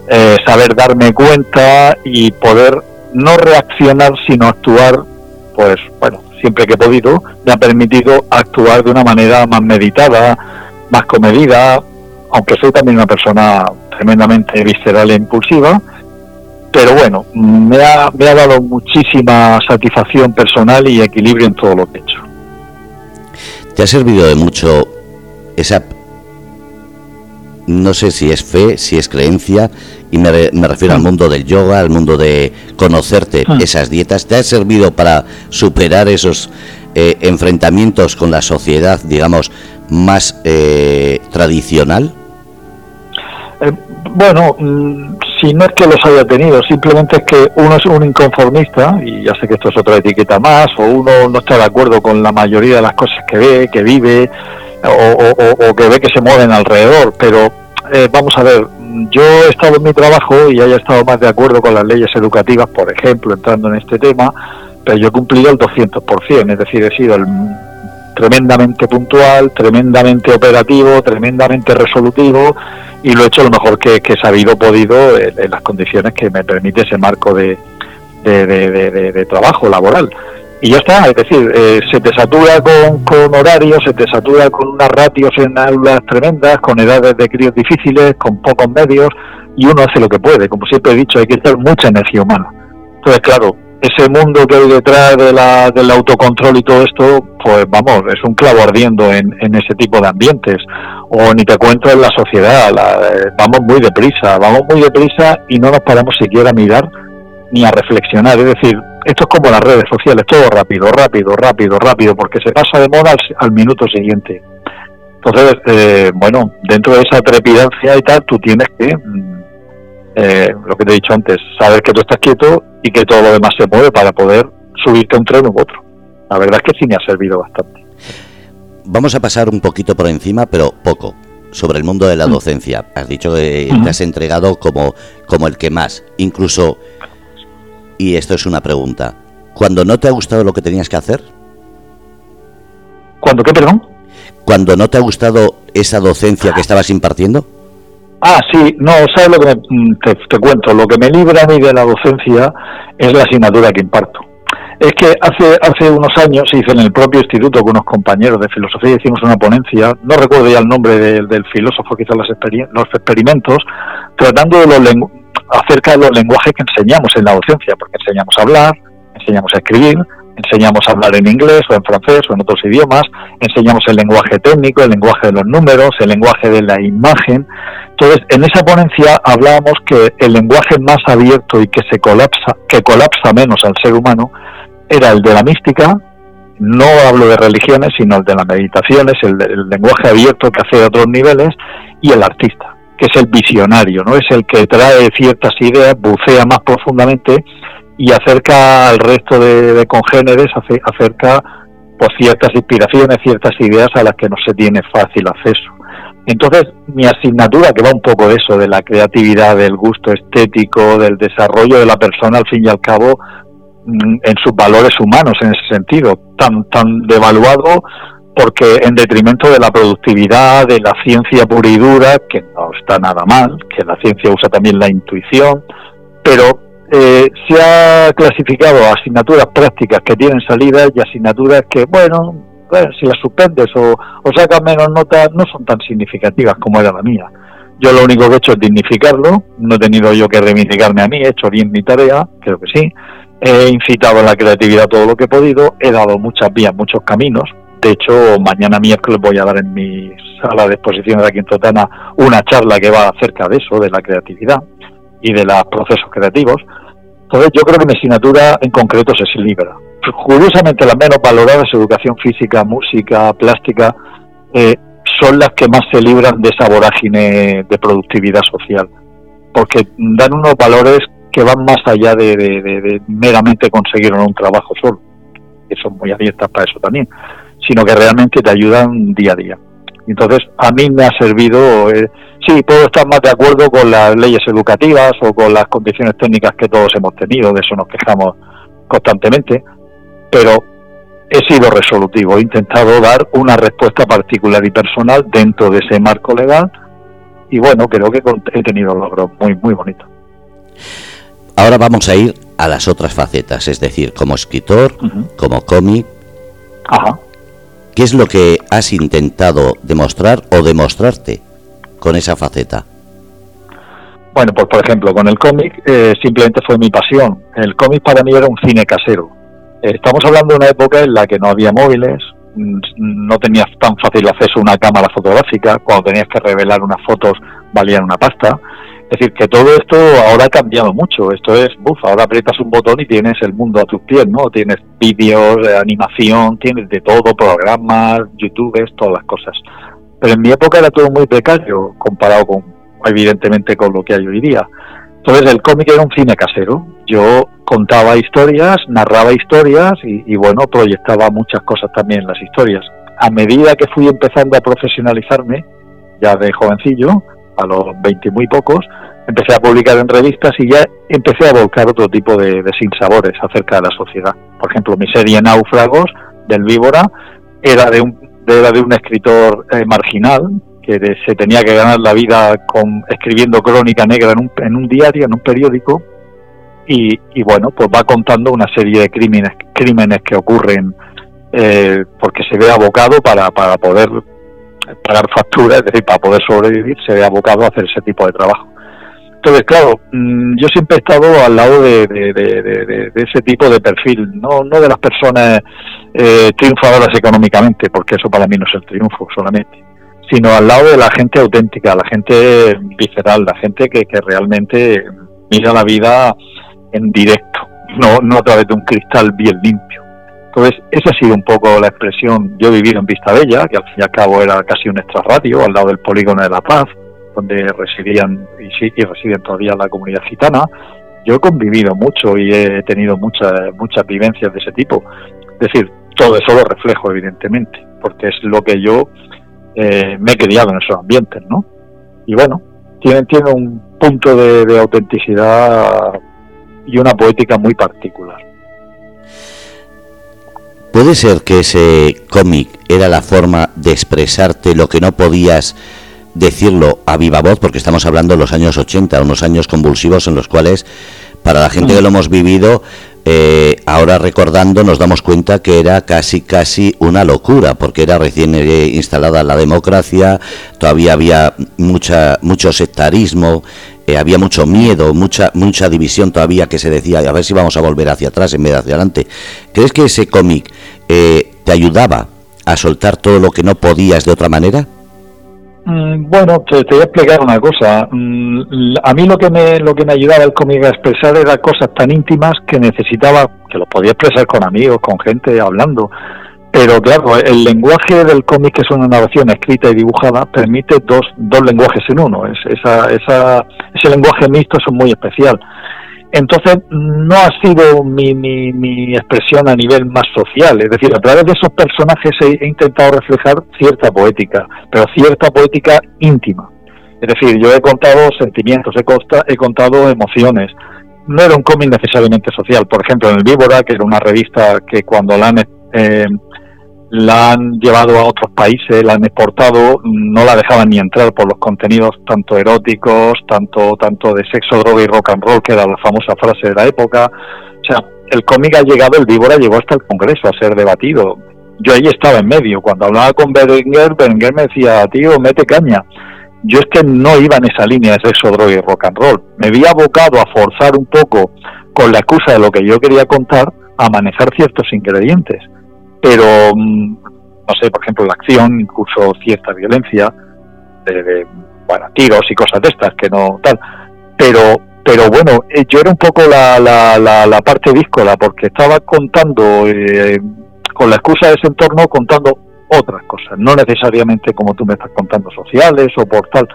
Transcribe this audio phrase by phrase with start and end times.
[0.08, 5.00] eh, saber darme cuenta y poder no reaccionar sino actuar,
[5.54, 10.38] pues bueno, siempre que he podido, me ha permitido actuar de una manera más meditada,
[10.90, 11.82] más comedida,
[12.30, 13.64] aunque soy también una persona
[13.96, 15.80] tremendamente visceral e impulsiva,
[16.70, 21.90] pero bueno, me ha, me ha dado muchísima satisfacción personal y equilibrio en todo lo
[21.90, 22.22] que he hecho.
[23.74, 24.88] ¿Te ha servido de mucho
[25.56, 25.82] esa,
[27.66, 29.70] no sé si es fe, si es creencia,
[30.10, 31.02] y me, me refiero al mm.
[31.02, 33.60] mundo del yoga, al mundo de conocerte, mm.
[33.60, 36.50] esas dietas, ¿te ha servido para superar esos
[36.94, 39.50] eh, enfrentamientos con la sociedad, digamos,
[39.90, 42.14] más eh, tradicional?
[43.60, 43.72] Eh,
[44.10, 48.04] bueno, mm, si no es que los haya tenido, simplemente es que uno es un
[48.04, 51.64] inconformista, y ya sé que esto es otra etiqueta más, o uno no está de
[51.64, 54.30] acuerdo con la mayoría de las cosas que ve, que vive,
[54.84, 57.50] o, que ve que se mueven alrededor, pero
[57.92, 58.66] eh, vamos a ver,
[59.10, 62.10] yo he estado en mi trabajo y haya estado más de acuerdo con las leyes
[62.14, 64.32] educativas, por ejemplo, entrando en este tema,
[64.84, 67.26] pero yo he cumplido el 200%, es decir, he sido el
[68.16, 72.56] tremendamente puntual, tremendamente operativo, tremendamente resolutivo
[73.02, 76.42] y lo he hecho lo mejor que, he sabido, podido, en, las condiciones que me
[76.42, 77.56] permite ese marco de,
[78.24, 80.10] de, trabajo laboral.
[80.62, 84.48] Y ya está, es decir, eh, se te satura con, con horarios, se te satura
[84.48, 89.10] con unas ratios en aulas tremendas, con edades de críos difíciles, con pocos medios,
[89.56, 90.48] y uno hace lo que puede.
[90.48, 92.48] Como siempre he dicho, hay que tener mucha energía humana.
[92.96, 97.66] Entonces, claro, ese mundo que hay detrás de la, del autocontrol y todo esto, pues
[97.68, 100.56] vamos, es un clavo ardiendo en, ese tipo de ambientes.
[101.08, 105.58] O ni te cuento en la sociedad, eh, vamos muy deprisa, vamos muy deprisa y
[105.58, 106.88] no nos paramos siquiera a mirar
[107.52, 108.38] ni a reflexionar.
[108.38, 112.52] Es decir, esto es como las redes sociales, todo rápido, rápido, rápido, rápido, porque se
[112.52, 114.42] pasa de moda al, minuto siguiente.
[115.16, 119.36] Entonces, eh, bueno, dentro de esa trepidancia y tal, tú tienes que mm,
[120.16, 123.20] eh, lo que te he dicho antes, saber que tú estás quieto y que todo
[123.20, 124.48] lo demás se mueve para poder
[124.84, 125.82] subirte a un tren u otro.
[126.30, 127.84] La verdad es que sí me ha servido bastante.
[128.84, 131.16] Vamos a pasar un poquito por encima, pero poco,
[131.50, 132.30] sobre el mundo de la mm.
[132.30, 132.86] docencia.
[132.94, 134.94] Has dicho que te has entregado como,
[135.26, 136.78] como el que más, incluso,
[137.98, 139.16] y esto es una pregunta,
[139.52, 141.24] ¿cuando no te ha gustado lo que tenías que hacer?
[143.18, 143.84] ¿Cuándo qué, perdón?
[144.44, 147.48] Cuando no te ha gustado esa docencia que estabas impartiendo.
[148.20, 150.72] Ah, sí, no, ¿sabes lo que mm, te, cuento?
[150.74, 152.52] Lo que me libra a mí de la docencia
[152.98, 154.20] es la asignatura que imparto.
[154.80, 158.48] Es que hace, hace unos años hizo en el propio instituto con unos compañeros de
[158.48, 162.28] filosofía, hicimos una ponencia, no recuerdo ya el nombre del filósofo que hizo los,
[162.72, 163.58] los experimentos,
[164.16, 164.94] tratando de los
[165.48, 168.74] acerca de los lenguajes que enseñamos en la docencia, porque enseñamos a hablar,
[169.14, 169.96] enseñamos a escribir,
[170.36, 173.02] enseñamos a hablar en inglés o en francés o en otros idiomas,
[173.40, 177.46] enseñamos el lenguaje técnico, el lenguaje de los números, el lenguaje de la imagen.
[177.98, 182.82] Entonces, en esa ponencia hablábamos que el lenguaje más abierto y que se colapsa, que
[182.82, 184.30] colapsa menos al ser humano,
[184.88, 185.94] era el de la mística,
[186.58, 190.80] no hablo de religiones, sino el de las meditaciones, el, el lenguaje abierto que hace
[190.80, 191.48] de otros niveles,
[192.00, 194.14] y el artista, que es el visionario, ¿no?
[194.14, 197.44] Es el que trae ciertas ideas, bucea más profundamente
[197.98, 201.42] y acerca al resto de, congéneres, acerca
[201.98, 205.75] pues, ciertas inspiraciones, ciertas ideas a las que no se tiene fácil acceso.
[206.26, 210.98] Entonces, mi asignatura, que va un poco de eso, de la creatividad, del gusto estético,
[210.98, 213.18] del desarrollo de la persona, al fin y al cabo,
[213.86, 217.82] mm, en sus valores humanos, en ese sentido, tan, tan devaluado,
[218.34, 222.98] porque en detrimento de la productividad, de la ciencia pura y dura, que no está
[222.98, 225.64] nada mal, que la ciencia usa también la intuición,
[226.24, 226.58] pero
[226.90, 232.34] eh, se ha clasificado asignaturas prácticas que tienen salida y asignaturas que, bueno,
[232.98, 237.02] si las suspendes o, o sacas menos notas, no son tan significativas como era la
[237.02, 237.26] mía.
[237.78, 241.08] Yo lo único que he hecho es dignificarlo, no he tenido yo que reivindicarme a
[241.08, 242.92] mí, he hecho bien mi tarea, creo que sí.
[243.40, 247.02] He incitado a la creatividad todo lo que he podido, he dado muchas vías, muchos
[247.04, 247.44] caminos.
[247.82, 251.44] De hecho, mañana miércoles voy a dar en mi sala de exposiciones de aquí en
[251.44, 254.62] Totana una charla que va acerca de eso, de la creatividad
[255.20, 256.56] y de los procesos creativos.
[257.26, 259.76] Entonces yo creo que mi asignatura en concreto es libra.
[260.24, 263.94] Curiosamente las menos valoradas, educación física, música, plástica,
[264.54, 264.76] eh,
[265.20, 268.88] son las que más se libran de esa vorágine de productividad social,
[269.52, 271.00] porque dan unos valores
[271.32, 275.00] que van más allá de, meramente conseguir un trabajo solo,
[275.68, 277.08] que son muy abiertas para eso también,
[277.66, 279.58] sino que realmente te ayudan día a día.
[280.06, 282.10] Entonces, a mí me ha servido, eh,
[282.46, 286.52] sí, puedo estar más de acuerdo con las leyes educativas o con las condiciones técnicas
[286.56, 288.36] que todos hemos tenido, de eso nos quejamos
[288.86, 289.64] constantemente,
[290.30, 290.62] pero
[291.28, 296.34] he sido resolutivo, he intentado dar una respuesta particular y personal dentro de ese marco
[296.34, 296.70] legal
[297.50, 298.22] y bueno, creo que
[298.54, 300.06] he tenido logros muy, muy bonitos.
[301.56, 304.96] Ahora vamos a ir a las otras facetas, es decir, como escritor,
[305.36, 306.06] como cómic.
[306.88, 307.18] Ajá.
[307.96, 311.40] ¿Qué es lo que has intentado demostrar o demostrarte
[311.98, 312.84] con esa faceta?
[314.34, 317.42] Bueno, pues por ejemplo, con el cómic eh, simplemente fue mi pasión.
[317.56, 319.30] El cómic para mí era un cine casero.
[319.80, 322.22] estamos hablando de una época en la que no había móviles,
[322.54, 322.80] mm,
[323.28, 327.32] no tenías tan fácil acceso a una cámara fotográfica, cuando tenías que revelar unas fotos
[327.72, 328.60] valían una pasta.
[329.08, 329.96] Es decir, que todo esto
[330.28, 331.30] ahora ha cambiado mucho.
[331.30, 334.50] Esto es, buf, ahora aprietas un botón y tienes el mundo a tus pies, ¿no?
[334.50, 339.54] Tienes vídeos, animación, tienes de todo, programas, youtubes, todas las cosas.
[340.20, 342.64] Pero en mi época era todo muy precario comparado con,
[343.04, 344.68] evidentemente, con lo que hay hoy día.
[345.18, 346.84] Entonces el cómic era un cine casero.
[347.06, 352.84] Yo contaba historias, narraba historias y, y bueno, proyectaba muchas cosas también en las historias.
[353.20, 355.64] A medida que fui empezando a profesionalizarme,
[356.20, 357.22] ya de jovencillo,
[357.56, 358.84] a los veinte muy pocos,
[359.26, 363.76] empecé a publicar en revistas y ya empecé a volcar otro tipo de, sinsabores acerca
[363.76, 364.34] de la sociedad.
[364.58, 366.06] Por ejemplo, mi serie Náufragos
[366.48, 367.02] del Víbora
[367.62, 370.42] era de un, era de un escritor eh, marginal
[370.82, 374.86] que se tenía que ganar la vida con escribiendo crónica negra en un, en un
[374.86, 376.00] diario, en un periódico,
[376.86, 380.94] y, y, bueno, pues va contando una serie de crímenes, crímenes que ocurren
[381.52, 384.08] eh, porque se ve abocado para, para poder
[385.02, 388.32] pagar facturas, es decir, para poder sobrevivir, se ve abocado a hacer ese tipo de
[388.32, 388.68] trabajo.
[389.46, 392.02] Entonces, claro, mm, yo siempre he estado al lado de,
[393.14, 395.60] ese tipo de perfil, no, no de las personas
[396.14, 399.84] eh, triunfadoras económicamente, porque eso para mí no es el triunfo solamente,
[400.30, 405.04] sino al lado de la gente auténtica, la gente visceral, la gente que, que realmente
[405.50, 406.34] mira la vida
[406.92, 407.60] en directo,
[407.98, 410.05] no, no a través de un cristal bien limpio.
[410.56, 412.56] Entonces, esa ha sido un poco la expresión.
[412.58, 414.98] Yo he vivido en Vista Bella, que al fin y al cabo era casi un
[414.98, 416.86] extrarradio, al lado del polígono de La Paz,
[417.34, 420.64] donde residían y sí, y residen todavía la comunidad gitana.
[421.26, 425.04] Yo he convivido mucho y he tenido muchas muchas vivencias de ese tipo.
[425.60, 429.10] Es decir, todo eso lo reflejo, evidentemente, porque es lo que yo
[429.74, 431.66] eh, me he criado en esos ambientes, ¿no?
[432.24, 432.62] Y bueno,
[433.02, 436.18] tiene, tiene un punto de autenticidad
[436.86, 438.55] y una poética muy particular.
[440.96, 445.76] ¿Puede ser que ese cómic era la forma de expresarte lo que no podías
[446.32, 447.58] decirlo a viva voz?
[447.58, 450.86] Porque estamos hablando de los años 80, unos años convulsivos en los cuales,
[451.42, 452.82] para la gente que lo hemos vivido,
[453.28, 458.54] eh, ahora recordando nos damos cuenta que era casi casi una locura porque era recién
[458.54, 460.40] eh, instalada la democracia
[460.78, 463.64] todavía había mucha mucho sectarismo
[464.06, 467.76] eh, había mucho miedo, mucha, mucha división todavía que se decía, a ver si vamos
[467.76, 469.26] a volver hacia atrás en vez de hacia adelante.
[469.72, 470.72] ¿Crees que ese cómic
[471.08, 472.28] eh, te ayudaba
[472.64, 474.86] a soltar todo lo que no podías de otra manera?
[475.88, 478.08] Mm, bueno, te, voy a explicar una cosa.
[478.10, 481.56] Mm, a mí lo que me lo que me ayudaba el cómic a expresar era
[481.58, 486.10] cosas tan íntimas que necesitaba, que lo podía expresar con amigos, con gente, hablando,
[486.72, 491.22] pero claro, el lenguaje del cómic, que es una narración escrita y dibujada, permite dos,
[491.36, 492.46] dos lenguajes en uno.
[492.46, 495.58] Es, esa, ese lenguaje mixto es muy especial.
[496.32, 500.78] Entonces, no ha sido mi, mi, expresión a nivel más social.
[500.80, 505.98] Es decir, a través de esos personajes he, intentado reflejar cierta poética, pero cierta poética
[506.20, 506.68] íntima.
[507.20, 510.72] Es decir, yo he contado sentimientos, he, he contado emociones.
[511.26, 512.86] No era un cómic necesariamente social.
[512.86, 515.58] Por ejemplo, en el Víbora, que era una revista que cuando la han
[515.92, 516.26] eh,
[517.10, 521.48] la han llevado a otros países, la han exportado, no la dejaban ni entrar por
[521.48, 525.86] los contenidos tanto eróticos, tanto, tanto de sexo, droga y rock and roll, que era
[525.86, 527.30] la famosa frase de la época.
[527.30, 531.38] O sea, el cómic ha llegado, el víbora llegó hasta el Congreso a ser debatido.
[531.78, 532.80] Yo ahí estaba en medio.
[532.80, 536.02] Cuando hablaba con Berenguer, Berenguer me decía, tío, mete caña.
[536.64, 539.42] Yo es que no iba en esa línea de sexo, droga y rock and roll.
[539.58, 541.52] Me había abocado a forzar un poco,
[541.92, 545.60] con la excusa de lo que yo quería contar, a manejar ciertos ingredientes
[546.26, 550.32] pero mm, no sé, por ejemplo, la acción, incluso cierta violencia,
[551.04, 551.46] de,
[551.86, 553.78] bueno, tiros y cosas de estas, que no tal.
[554.36, 554.60] Pero,
[555.04, 559.86] pero bueno, eh, yo era un poco la, la, la, parte díscola, porque estaba contando,
[559.86, 560.38] eh,
[560.94, 565.10] con la excusa de ese entorno, contando otras cosas, no necesariamente como tú me estás
[565.14, 566.68] contando, sociales o por tal,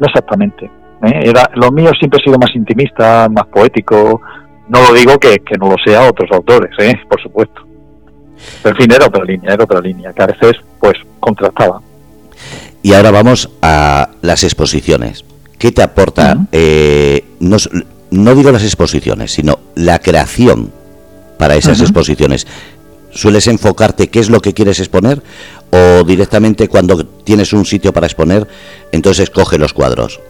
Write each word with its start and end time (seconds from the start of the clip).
no 0.00 0.06
exactamente. 0.06 0.66
¿eh? 0.66 1.20
Era, 1.24 1.48
lo 1.54 1.70
mío 1.70 1.90
siempre 1.98 2.18
ha 2.20 2.24
sido 2.24 2.38
más 2.38 2.54
intimista, 2.54 3.28
más 3.28 3.46
poético, 3.46 4.20
no 4.68 4.80
lo 4.80 4.94
digo 4.94 5.18
que, 5.18 5.38
que 5.38 5.56
no 5.58 5.68
lo 5.68 5.76
sea 5.84 6.08
otros 6.08 6.30
autores, 6.32 6.70
¿eh? 6.78 6.94
por 7.08 7.20
supuesto. 7.20 7.63
En 8.64 8.76
fin, 8.76 8.92
era 8.92 9.06
otra 9.06 9.24
línea, 9.24 9.54
era 9.54 9.64
otra 9.64 9.80
línea, 9.80 10.12
que 10.12 10.22
a 10.22 10.26
veces 10.26 10.56
pues 10.80 10.94
contrastaba. 11.20 11.80
Y 12.82 12.92
ahora 12.92 13.10
vamos 13.10 13.50
a 13.62 14.10
las 14.20 14.44
exposiciones. 14.44 15.24
¿Qué 15.58 15.72
te 15.72 15.82
aporta, 15.82 16.46
eh, 16.52 17.24
no, 17.40 17.56
no, 18.10 18.34
digo 18.34 18.52
las 18.52 18.64
exposiciones, 18.64 19.32
sino 19.32 19.58
la 19.74 19.98
creación 20.00 20.72
para 21.38 21.54
esas 21.54 21.80
exposiciones? 21.80 22.46
¿Sueles 23.10 23.46
enfocarte 23.46 24.08
qué 24.08 24.18
es 24.18 24.28
lo 24.28 24.40
que 24.40 24.52
quieres 24.52 24.80
exponer 24.80 25.22
o 25.70 26.04
directamente 26.04 26.68
cuando 26.68 27.06
tienes 27.06 27.52
un 27.52 27.64
sitio 27.64 27.92
para 27.92 28.06
exponer, 28.06 28.46
entonces 28.92 29.30
coge 29.30 29.58
los 29.58 29.72
cuadros? 29.72 30.20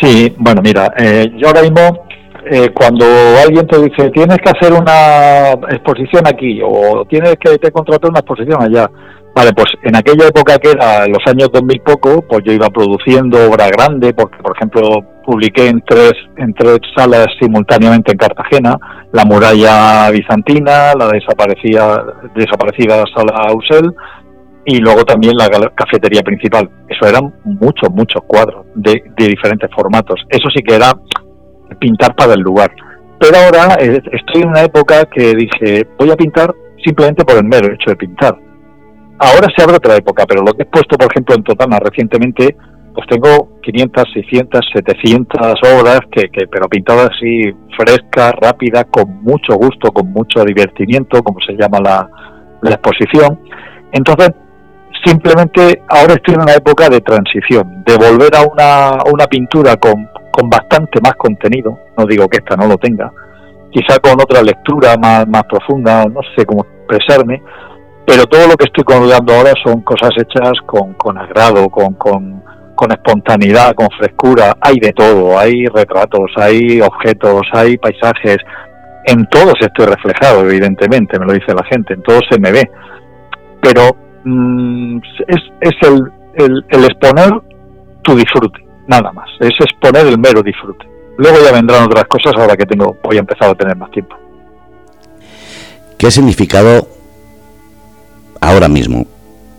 Sí, 0.00 0.34
bueno, 0.38 0.62
mira, 0.62 0.92
eh, 0.96 1.32
yo 1.36 1.48
ahora 1.48 1.62
mismo 1.62 2.05
eh, 2.48 2.70
cuando 2.72 3.04
alguien 3.42 3.66
te 3.66 3.76
dice 3.82 4.10
tienes 4.10 4.38
que 4.38 4.50
hacer 4.50 4.72
una 4.72 5.50
exposición 5.68 6.26
aquí 6.26 6.60
o 6.64 7.04
tienes 7.08 7.34
que 7.40 7.58
te 7.58 7.72
contratar 7.72 8.10
una 8.10 8.20
exposición 8.20 8.62
allá, 8.62 8.88
vale, 9.34 9.52
pues 9.52 9.66
en 9.82 9.96
aquella 9.96 10.28
época 10.28 10.56
que 10.58 10.70
era 10.70 11.06
los 11.08 11.18
años 11.26 11.50
2000 11.52 11.80
poco, 11.80 12.22
pues 12.22 12.44
yo 12.44 12.52
iba 12.52 12.70
produciendo 12.70 13.50
obra 13.50 13.68
grande, 13.68 14.14
porque 14.14 14.38
por 14.38 14.56
ejemplo 14.56 14.80
publiqué 15.24 15.66
en 15.66 15.82
tres 15.84 16.12
en 16.36 16.54
tres 16.54 16.78
salas 16.96 17.26
simultáneamente 17.40 18.12
en 18.12 18.18
Cartagena, 18.18 18.76
la 19.12 19.24
muralla 19.24 20.08
bizantina, 20.10 20.94
la 20.94 21.08
desaparecida 21.08 22.04
desaparecida 22.36 23.02
sala 23.12 23.32
Ausel 23.48 23.92
y 24.66 24.78
luego 24.78 25.04
también 25.04 25.34
la 25.36 25.48
cafetería 25.74 26.22
principal. 26.22 26.68
Eso 26.88 27.08
eran 27.08 27.32
muchos, 27.44 27.90
muchos 27.90 28.22
cuadros 28.26 28.66
de, 28.74 29.02
de 29.16 29.28
diferentes 29.28 29.70
formatos. 29.74 30.20
Eso 30.28 30.48
sí 30.54 30.62
que 30.62 30.74
era 30.74 30.92
pintar 31.78 32.14
para 32.14 32.34
el 32.34 32.40
lugar. 32.40 32.70
Pero 33.18 33.36
ahora 33.38 33.76
eh, 33.80 34.00
estoy 34.12 34.42
en 34.42 34.48
una 34.48 34.62
época 34.62 35.04
que 35.06 35.34
dije, 35.34 35.86
voy 35.98 36.10
a 36.10 36.16
pintar 36.16 36.54
simplemente 36.84 37.24
por 37.24 37.36
el 37.36 37.44
mero 37.44 37.72
hecho 37.72 37.90
de 37.90 37.96
pintar. 37.96 38.36
Ahora 39.18 39.48
se 39.56 39.62
abre 39.62 39.76
otra 39.76 39.96
época, 39.96 40.24
pero 40.28 40.42
lo 40.42 40.52
que 40.52 40.62
he 40.62 40.66
puesto, 40.66 40.96
por 40.96 41.10
ejemplo, 41.10 41.34
en 41.34 41.42
Totana 41.42 41.78
recientemente, 41.78 42.54
pues 42.94 43.06
tengo 43.08 43.60
500, 43.62 44.04
600, 44.12 44.60
700 44.74 45.58
obras, 45.78 46.00
que, 46.12 46.28
que, 46.28 46.46
pero 46.46 46.68
pintadas 46.68 47.10
así 47.10 47.50
frescas, 47.76 48.32
rápidas, 48.40 48.86
con 48.90 49.22
mucho 49.22 49.54
gusto, 49.54 49.90
con 49.92 50.12
mucho 50.12 50.44
divertimiento, 50.44 51.22
como 51.22 51.38
se 51.40 51.54
llama 51.54 51.78
la, 51.82 52.08
la 52.62 52.70
exposición. 52.70 53.40
Entonces, 53.92 54.30
simplemente 55.04 55.82
ahora 55.88 56.14
estoy 56.14 56.34
en 56.34 56.42
una 56.42 56.54
época 56.54 56.88
de 56.88 57.00
transición, 57.00 57.84
de 57.84 57.96
volver 57.96 58.34
a 58.36 58.42
una, 58.42 58.98
una 59.12 59.26
pintura 59.26 59.76
con 59.76 60.08
con 60.36 60.50
bastante 60.50 61.00
más 61.00 61.14
contenido, 61.14 61.78
no 61.96 62.04
digo 62.04 62.28
que 62.28 62.36
esta 62.36 62.56
no 62.56 62.66
lo 62.66 62.76
tenga, 62.76 63.10
quizá 63.70 63.98
con 64.00 64.12
otra 64.20 64.42
lectura 64.42 64.94
más, 65.00 65.26
más 65.26 65.44
profunda, 65.44 66.04
no 66.04 66.20
sé 66.36 66.44
cómo 66.44 66.66
expresarme, 66.66 67.42
pero 68.06 68.26
todo 68.26 68.46
lo 68.46 68.54
que 68.54 68.66
estoy 68.66 68.84
colgando 68.84 69.32
ahora 69.32 69.52
son 69.64 69.80
cosas 69.80 70.10
hechas 70.18 70.52
con, 70.66 70.92
con 70.94 71.16
agrado, 71.16 71.70
con, 71.70 71.94
con, 71.94 72.42
con 72.74 72.92
espontaneidad, 72.92 73.74
con 73.74 73.88
frescura, 73.98 74.56
hay 74.60 74.78
de 74.78 74.92
todo, 74.92 75.38
hay 75.38 75.64
retratos, 75.66 76.30
hay 76.36 76.82
objetos, 76.82 77.40
hay 77.52 77.78
paisajes, 77.78 78.36
en 79.06 79.26
todo 79.30 79.52
se 79.58 79.68
estoy 79.68 79.86
reflejado, 79.86 80.44
evidentemente, 80.44 81.18
me 81.18 81.24
lo 81.24 81.32
dice 81.32 81.54
la 81.54 81.64
gente, 81.64 81.94
en 81.94 82.02
todo 82.02 82.20
se 82.30 82.38
me 82.38 82.52
ve, 82.52 82.70
pero 83.62 83.96
mm, 84.24 84.98
es, 85.28 85.42
es 85.62 85.88
el, 85.88 86.12
el, 86.34 86.64
el 86.68 86.84
exponer 86.84 87.30
tu 88.02 88.14
disfrute 88.14 88.65
nada 88.86 89.12
más. 89.12 89.28
Es 89.40 89.54
exponer 89.60 90.06
el 90.06 90.18
mero 90.18 90.42
disfrute. 90.42 90.86
Luego 91.18 91.38
ya 91.42 91.52
vendrán 91.52 91.84
otras 91.84 92.04
cosas 92.04 92.34
ahora 92.36 92.56
que 92.56 92.66
tengo, 92.66 92.96
voy 93.02 93.16
a 93.16 93.20
empezar 93.20 93.50
a 93.50 93.54
tener 93.54 93.76
más 93.76 93.90
tiempo. 93.90 94.16
¿Qué 95.96 96.10
significado 96.10 96.88
ahora 98.40 98.68
mismo 98.68 99.06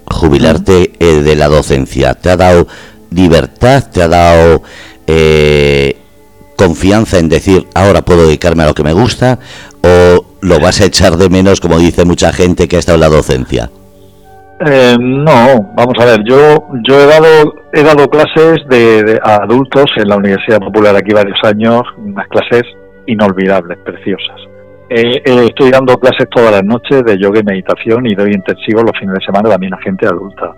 jubilarte 0.06 0.94
eh, 1.00 1.22
de 1.22 1.36
la 1.36 1.48
docencia? 1.48 2.14
¿Te 2.14 2.30
ha 2.30 2.38
dado 2.38 2.68
libertad? 3.10 3.90
¿Te 3.92 4.04
ha 4.04 4.08
dado 4.08 4.62
eh, 5.08 5.98
confianza 6.56 7.18
en 7.18 7.30
decir 7.30 7.68
ahora 7.74 8.04
puedo 8.04 8.28
dedicarme 8.28 8.64
a 8.64 8.68
lo 8.68 8.76
que 8.76 8.84
me 8.84 8.94
gusta? 8.94 9.40
¿O 9.82 10.26
lo 10.42 10.60
vas 10.60 10.80
a 10.82 10.86
echar 10.86 11.18
de 11.18 11.30
menos, 11.30 11.60
como 11.60 11.80
dice 11.80 12.06
mucha 12.06 12.32
gente 12.32 12.68
que 12.68 12.76
ha 12.76 12.80
estado 12.80 12.98
en 12.98 13.02
la 13.02 13.10
docencia? 13.10 13.72
Eh, 14.60 14.96
no, 15.00 15.72
vamos 15.76 15.94
a 16.00 16.06
ver, 16.06 16.24
yo 16.24 16.68
yo 16.88 17.00
he 17.00 17.06
dado 17.06 17.54
he 17.72 17.84
dado 17.84 18.10
clases 18.10 18.58
de, 18.68 19.20
adultos 19.24 19.86
en 19.98 20.10
la 20.10 20.16
Universidad 20.16 20.58
Popular 20.58 20.96
aquí 20.96 21.14
varios 21.14 21.38
años, 21.44 21.84
unas 21.98 22.28
clases 22.28 22.64
inolvidables, 23.06 23.78
preciosas. 23.86 24.42
estoy 24.90 25.70
dando 25.70 26.00
clases 26.00 26.28
todas 26.32 26.52
las 26.52 26.64
noches 26.64 27.04
de 27.06 27.20
yoga 27.20 27.40
y 27.40 27.44
meditación 27.44 28.08
y 28.08 28.16
doy 28.16 28.32
intensivo 28.34 28.82
los 28.82 28.98
fines 29.00 29.14
de 29.20 29.26
semana 29.26 29.48
también 29.48 29.76
a 29.76 29.78
gente 29.78 30.08
adulta. 30.08 30.52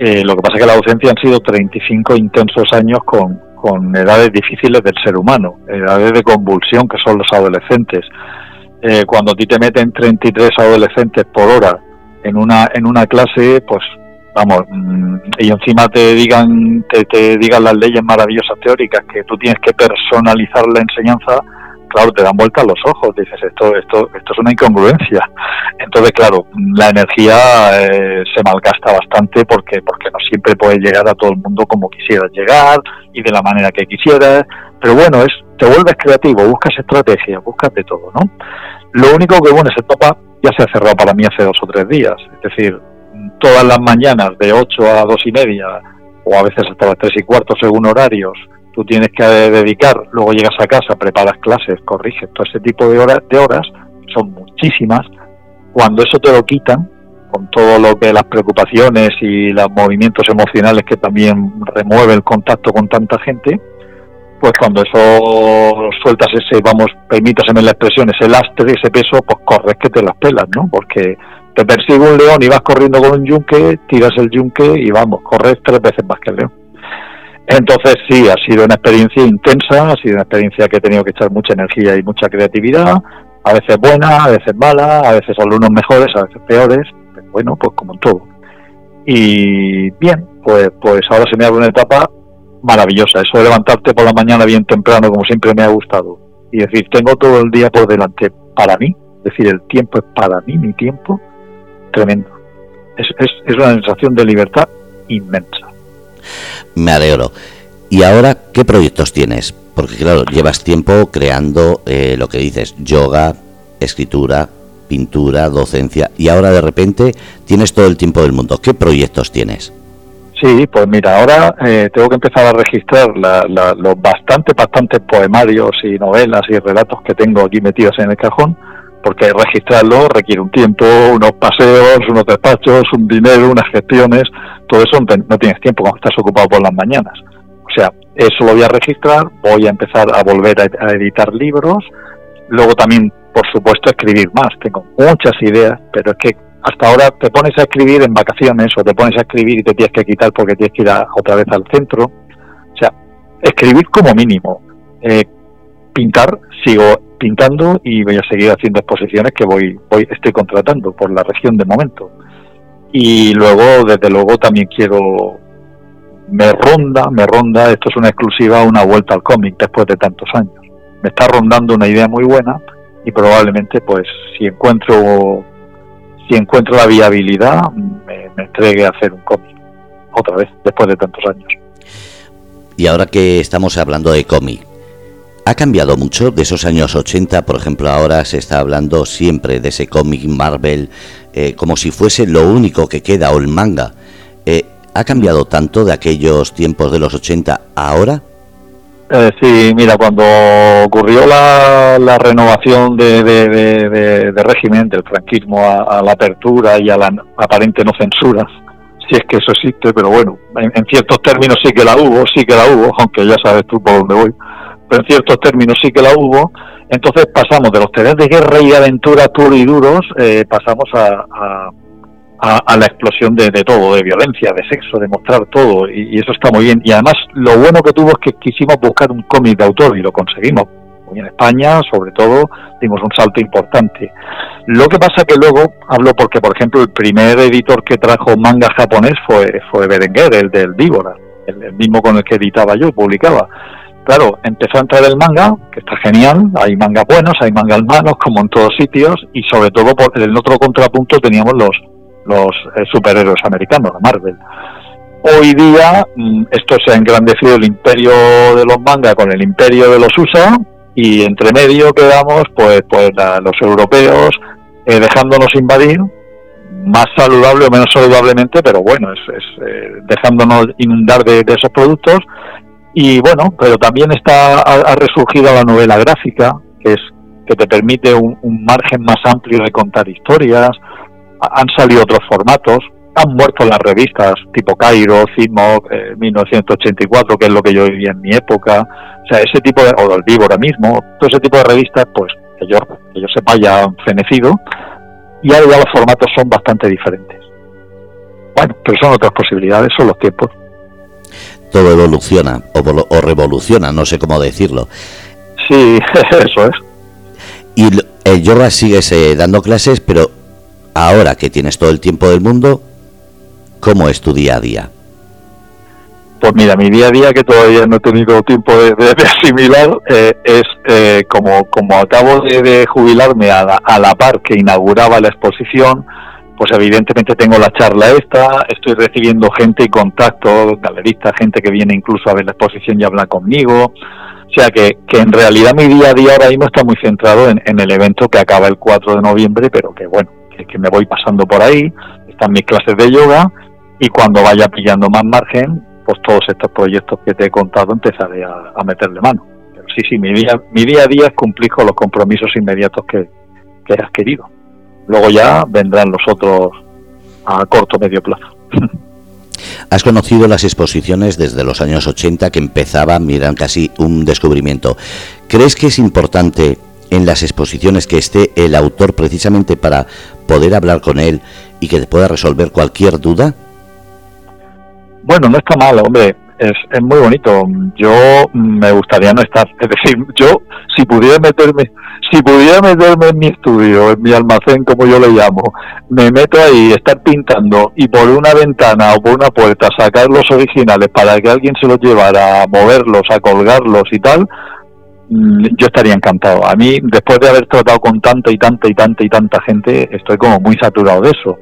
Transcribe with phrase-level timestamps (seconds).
[0.00, 3.94] Eh, lo que pasa es que la docencia han sido 35 intensos años con, con
[3.94, 8.04] edades difíciles del ser humano, edades de convulsión que son los adolescentes.
[8.82, 11.78] Eh, cuando a ti te meten 33 adolescentes por hora
[12.22, 13.82] en una en una clase pues
[14.34, 19.58] vamos mm, y encima te digan te, digan las leyes maravillosas teóricas que tú tienes
[19.60, 21.40] que personalizar la enseñanza
[21.88, 25.20] claro te dan vuelta los ojos dices esto esto esto es una incongruencia.
[25.78, 27.36] Entonces claro la energía
[27.80, 31.88] eh, se malgasta bastante porque porque no siempre puedes llegar a todo el mundo como
[31.88, 32.78] quisieras llegar
[33.12, 34.44] y de la manera que quisieras.
[34.80, 38.30] Pero bueno es te vuelves creativo buscas estrategia buscas de todo no
[38.92, 41.66] lo único que bueno se topa ya se ha cerrado para mí hace dos o
[41.66, 42.16] tres días.
[42.42, 42.78] Es decir,
[43.40, 45.66] todas las mañanas de 8 a dos y media,
[46.24, 48.38] o a veces hasta las tres y cuarto según horarios,
[48.72, 52.98] tú tienes que dedicar, luego llegas a casa, preparas clases, corriges, todo ese tipo de
[52.98, 53.66] horas, de horas
[54.14, 55.00] son muchísimas.
[55.72, 56.88] Cuando eso te lo quitan,
[57.30, 62.72] con todo lo que las preocupaciones y los movimientos emocionales que también remueve el contacto
[62.72, 63.60] con tanta gente,
[64.40, 69.76] pues cuando eso sueltas ese, vamos, permítaseme la expresión, ese lastre, ese peso, pues corres
[69.80, 70.68] que te las pelas, ¿no?
[70.70, 71.16] Porque
[71.54, 75.20] te persigue un león y vas corriendo con un yunque, tiras el yunque y vamos,
[75.22, 76.52] corres tres veces más que el león.
[77.48, 81.10] Entonces sí, ha sido una experiencia intensa, ha sido una experiencia que he tenido que
[81.10, 82.94] echar mucha energía y mucha creatividad,
[83.42, 87.56] a veces buena, a veces mala, a veces alumnos mejores, a veces peores, pero bueno,
[87.56, 88.22] pues como en todo.
[89.06, 92.08] Y bien, pues, pues ahora se me abre una etapa
[92.62, 96.18] maravillosa, eso de levantarte por la mañana bien temprano, como siempre me ha gustado,
[96.52, 100.04] y decir, tengo todo el día por delante para mí, es decir, el tiempo es
[100.14, 101.20] para mí, mi tiempo,
[101.92, 102.30] tremendo.
[102.96, 104.68] Es, es, es una sensación de libertad
[105.08, 105.68] inmensa.
[106.74, 107.32] Me alegro.
[107.90, 109.54] ¿Y ahora qué proyectos tienes?
[109.74, 113.34] Porque claro, llevas tiempo creando eh, lo que dices, yoga,
[113.80, 114.48] escritura,
[114.88, 117.12] pintura, docencia, y ahora de repente
[117.44, 118.58] tienes todo el tiempo del mundo.
[118.58, 119.72] ¿Qué proyectos tienes?
[120.40, 125.98] Sí, pues mira, ahora eh, tengo que empezar a registrar los bastantes, bastantes poemarios y
[125.98, 128.56] novelas y relatos que tengo aquí metidos en el cajón,
[129.02, 134.22] porque registrarlo requiere un tiempo, unos paseos, unos despachos, un dinero, unas gestiones,
[134.68, 137.14] todo eso no tienes tiempo cuando estás ocupado por las mañanas.
[137.68, 141.78] O sea, eso lo voy a registrar, voy a empezar a volver a, editar libros,
[142.48, 144.50] luego también, por supuesto, escribir más.
[144.62, 148.84] Tengo muchas ideas, pero es que hasta ahora te pones a escribir en vacaciones o
[148.84, 151.46] te pones a escribir y te tienes que quitar porque tienes que ir otra vez
[151.50, 152.04] al centro.
[152.04, 152.92] O sea,
[153.42, 154.60] escribir como mínimo.
[155.00, 155.24] Eh,
[155.92, 156.84] pintar, sigo
[157.18, 161.56] pintando y voy a seguir haciendo exposiciones que voy, voy estoy contratando por la región
[161.56, 162.10] de momento.
[162.92, 165.38] Y luego, desde luego, también quiero
[166.30, 170.28] me ronda, me ronda, esto es una exclusiva, una vuelta al cómic después de tantos
[170.34, 170.52] años.
[171.02, 172.60] Me está rondando una idea muy buena
[173.04, 175.44] y probablemente, pues, si encuentro
[176.28, 179.56] si encuentro la viabilidad, me, me entregue a hacer un cómic
[180.12, 181.48] otra vez después de tantos años.
[182.76, 184.68] Y ahora que estamos hablando de cómic,
[185.48, 187.46] ¿Ha cambiado mucho de esos años 80?
[187.46, 190.90] Por ejemplo, ahora se está hablando siempre de ese cómic Marvel
[191.32, 193.94] eh, como si fuese lo único que queda o el manga.
[194.44, 198.22] Eh, ¿Ha cambiado tanto de aquellos tiempos de los 80 a ahora?
[199.10, 200.22] Eh, sí, mira, cuando
[200.84, 207.92] ocurrió la, renovación de, régimen, del franquismo a, la apertura y a la aparente no
[207.98, 208.46] censura,
[209.08, 212.44] si es que eso existe, pero bueno, en, ciertos términos sí que la hubo, sí
[212.44, 214.34] que la hubo, aunque ya sabes tú por dónde voy
[214.88, 216.50] pero en ciertos términos sí que la hubo.
[216.88, 221.26] Entonces pasamos de los temas de guerra y aventura puros y duros, eh, pasamos a,
[221.30, 221.70] a,
[222.42, 226.64] la explosión de, todo, de violencia, de sexo, de mostrar todo, y, eso está muy
[226.64, 226.80] bien.
[226.84, 230.02] Y además lo bueno que tuvo es que quisimos buscar un cómic de autor y
[230.02, 230.64] lo conseguimos.
[231.14, 232.44] Y en España, sobre todo,
[232.80, 234.12] dimos un salto importante.
[234.66, 238.68] Lo que pasa que luego, hablo porque, por ejemplo, el primer editor que trajo manga
[238.76, 241.14] japonés fue, fue Berenguer, el del Víbora,
[241.46, 243.48] el mismo con el que editaba yo, publicaba
[244.08, 248.14] claro, empezó a entrar el manga, que está genial, hay mangas buenos, hay mangas malos,
[248.18, 251.76] como en todos sitios, y sobre todo por el otro contrapunto teníamos los,
[252.28, 254.36] los eh, superhéroes americanos, la Marvel.
[255.22, 258.12] Hoy día mm, esto se ha engrandecido el imperio
[258.54, 260.56] de los mangas con el imperio de los USA
[260.94, 263.10] y entre medio quedamos pues pues
[263.42, 264.30] los europeos
[264.86, 265.98] eh, dejándonos invadir
[266.84, 272.20] más saludable o menos saludablemente pero bueno es, eh, dejándonos inundar de, esos productos
[273.00, 277.00] y bueno, pero también está ha, resurgido la novela gráfica, que es
[277.46, 280.70] que te permite un, margen más amplio de contar historias.
[281.40, 282.78] Han salido otros formatos,
[283.14, 285.82] han muerto las revistas tipo Cairo, Cimo,
[286.16, 288.86] 1984, que es lo que yo vivía en mi época.
[289.24, 292.32] O sea, ese tipo de, o el ahora mismo, todo ese tipo de revistas, pues
[292.58, 292.78] que yo,
[293.12, 294.52] que yo sepa ya han fenecido.
[295.42, 297.38] Y ahora ya los formatos son bastante diferentes.
[298.56, 300.50] Bueno, pero son otras posibilidades, son los tiempos
[301.70, 304.88] todo evoluciona o, revoluciona, no sé cómo decirlo.
[305.68, 305.98] Sí,
[306.30, 306.72] eso es.
[307.74, 307.88] Y
[308.24, 310.30] el yoga sigues eh, dando clases, pero
[311.06, 312.82] ahora que tienes todo el tiempo del mundo,
[313.80, 314.90] ¿cómo es tu día a día?
[316.40, 320.32] Pues mira, mi día a día, que todavía no he tenido tiempo de, asimilar, eh,
[320.44, 326.06] es eh, como, como acabo de, jubilarme a a la par que inauguraba la exposición,
[326.58, 331.94] pues evidentemente tengo la charla esta, estoy recibiendo gente y contacto, galeristas, gente que viene
[331.94, 333.84] incluso a ver la exposición y habla conmigo.
[333.84, 337.48] O sea que, que en realidad mi día a día ahora mismo está muy centrado
[337.48, 340.30] en, el evento que acaba el 4 de noviembre, pero que bueno,
[340.66, 341.92] que, me voy pasando por ahí,
[342.28, 343.50] están mis clases de yoga
[343.98, 348.44] y cuando vaya pillando más margen, pues todos estos proyectos que te he contado empezaré
[348.44, 349.44] a, meterle mano.
[349.94, 353.28] Sí, sí, mi día, mi día a día es cumplir con los compromisos inmediatos que,
[353.84, 354.48] que has querido.
[355.06, 356.68] Luego ya vendrán los otros
[357.44, 358.46] a corto o medio plazo.
[359.90, 364.96] Has conocido las exposiciones desde los años 80 que empezaban, miran casi un descubrimiento.
[365.48, 366.78] ¿Crees que es importante
[367.10, 370.06] en las exposiciones que esté el autor precisamente para
[370.46, 371.40] poder hablar con él
[371.80, 373.54] y que te pueda resolver cualquier duda?
[375.22, 376.36] Bueno, no está mal, hombre.
[376.58, 377.62] Es, es muy bonito.
[377.96, 378.10] Yo
[378.52, 379.68] me gustaría no estar.
[379.78, 380.62] Es decir, yo,
[380.96, 381.92] si pudiera meterme,
[382.32, 385.62] si pudiera meterme en mi estudio, en mi almacén, como yo le llamo,
[386.10, 390.50] me meto ahí, estar pintando y por una ventana o por una puerta sacar los
[390.50, 394.48] originales para que alguien se los llevara a moverlos, a colgarlos y tal,
[395.30, 396.66] yo estaría encantado.
[396.66, 400.08] A mí, después de haber tratado con tanta y tanta y tanta y tanta gente,
[400.10, 401.58] estoy como muy saturado de eso.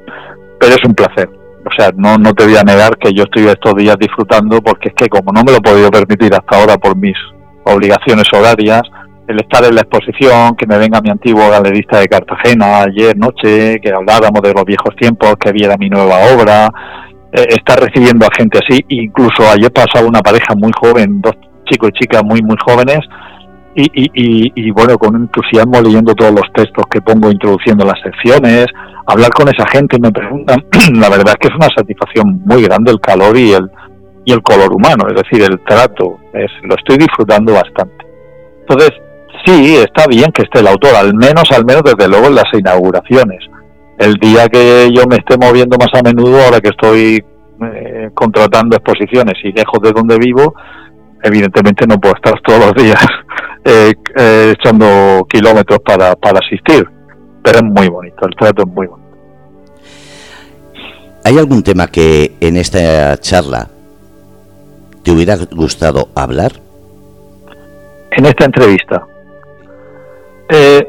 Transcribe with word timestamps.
Pero 0.59 0.73
es 0.73 0.83
un 0.85 0.93
placer. 0.93 1.29
O 1.65 1.69
sea, 1.77 1.91
no, 1.95 2.17
no 2.17 2.33
te 2.33 2.45
voy 2.45 2.55
a 2.55 2.63
negar 2.63 2.97
que 2.97 3.11
yo 3.13 3.23
estoy 3.23 3.47
estos 3.47 3.75
días 3.75 3.97
disfrutando 3.99 4.61
porque 4.61 4.89
es 4.89 4.95
que 4.95 5.09
como 5.09 5.33
no 5.33 5.43
me 5.43 5.51
lo 5.51 5.57
he 5.57 5.61
podido 5.61 5.91
permitir 5.91 6.33
hasta 6.33 6.57
ahora 6.57 6.77
por 6.77 6.95
mis 6.95 7.15
obligaciones 7.65 8.25
horarias, 8.33 8.83
el 9.27 9.41
estar 9.41 9.65
en 9.65 9.75
la 9.75 9.81
exposición, 9.81 10.55
que 10.55 10.65
me 10.65 10.77
venga 10.77 11.01
mi 11.01 11.09
antiguo 11.09 11.49
galerista 11.49 11.99
de 11.99 12.07
Cartagena 12.07 12.83
ayer 12.83 13.17
noche, 13.17 13.79
que 13.81 13.91
habláramos 13.91 14.41
de 14.41 14.53
los 14.53 14.63
viejos 14.63 14.95
tiempos, 14.95 15.35
que 15.37 15.51
viera 15.51 15.75
mi 15.77 15.89
nueva 15.89 16.33
obra, 16.33 16.69
eh, 17.33 17.45
estar 17.49 17.77
recibiendo 17.77 18.25
a 18.25 18.29
gente 18.37 18.59
así, 18.63 18.79
incluso 18.87 19.43
ayer 19.51 19.69
pasaba 19.69 20.07
una 20.07 20.21
pareja 20.21 20.55
muy 20.55 20.71
joven, 20.79 21.19
dos 21.19 21.35
chicos 21.69 21.89
y 21.93 21.99
chicas 21.99 22.23
muy 22.23 22.41
muy 22.41 22.55
jóvenes, 22.65 22.99
y, 23.77 24.09
y, 24.13 24.51
y, 24.55 24.71
bueno, 24.71 24.97
con 24.97 25.15
entusiasmo 25.15 25.79
leyendo 25.79 26.15
todos 26.15 26.31
los 26.31 26.51
textos 26.51 26.83
que 26.89 26.99
pongo 26.99 27.29
introduciendo 27.29 27.85
las 27.85 28.01
secciones, 28.01 28.65
hablar 29.05 29.29
con 29.29 29.47
esa 29.49 29.67
gente 29.71 29.97
y 29.97 30.01
me 30.01 30.11
preguntan, 30.11 30.65
la 30.95 31.09
verdad 31.09 31.29
es 31.29 31.35
que 31.35 31.47
es 31.49 31.55
una 31.55 31.69
satisfacción 31.75 32.41
muy 32.43 32.63
grande 32.63 32.91
el 32.91 32.99
calor 32.99 33.37
y 33.37 33.53
el, 33.53 33.69
y 34.25 34.33
el 34.33 34.41
color 34.41 34.73
humano, 34.73 35.05
es 35.07 35.21
decir, 35.21 35.43
el 35.43 35.59
trato, 35.59 36.17
es, 36.33 36.49
lo 36.63 36.75
estoy 36.75 36.97
disfrutando 36.97 37.53
bastante. 37.53 38.03
Entonces, 38.61 38.91
sí, 39.45 39.75
está 39.75 40.07
bien 40.07 40.31
que 40.31 40.41
esté 40.41 40.59
el 40.59 40.67
autor, 40.67 40.95
al 40.95 41.13
menos, 41.13 41.51
al 41.51 41.63
menos 41.63 41.83
desde 41.83 42.09
luego 42.09 42.27
en 42.27 42.35
las 42.35 42.51
inauguraciones. 42.53 43.45
El 43.99 44.15
día 44.15 44.47
que 44.47 44.89
yo 44.91 45.03
me 45.07 45.17
esté 45.17 45.37
moviendo 45.37 45.77
más 45.77 45.89
a 45.93 46.03
menudo, 46.03 46.41
ahora 46.43 46.59
que 46.61 46.69
estoy 46.69 47.23
eh, 47.61 48.09
contratando 48.15 48.75
exposiciones 48.75 49.35
y 49.43 49.51
lejos 49.51 49.79
de 49.83 49.91
donde 49.91 50.17
vivo, 50.17 50.55
evidentemente 51.23 51.85
no 51.87 51.99
puedo 51.99 52.15
estar 52.15 52.39
todos 52.41 52.59
los 52.59 52.73
días 52.83 53.05
eh, 53.63 53.93
eh, 54.15 54.53
echando 54.57 55.25
kilómetros 55.29 55.79
para, 55.79 56.15
para 56.15 56.39
asistir, 56.39 56.87
pero 57.43 57.57
es 57.59 57.63
muy 57.63 57.87
bonito, 57.89 58.25
el 58.25 58.35
trato 58.35 58.63
es 58.63 58.67
muy 58.67 58.87
bonito. 58.87 59.07
¿Hay 61.23 61.37
algún 61.37 61.61
tema 61.61 61.87
que 61.87 62.35
en 62.39 62.55
esta 62.55 63.17
charla 63.17 63.67
te 65.03 65.11
hubiera 65.11 65.35
gustado 65.51 66.09
hablar? 66.15 66.53
En 68.11 68.25
esta 68.25 68.45
entrevista. 68.45 69.05
Eh, 70.49 70.87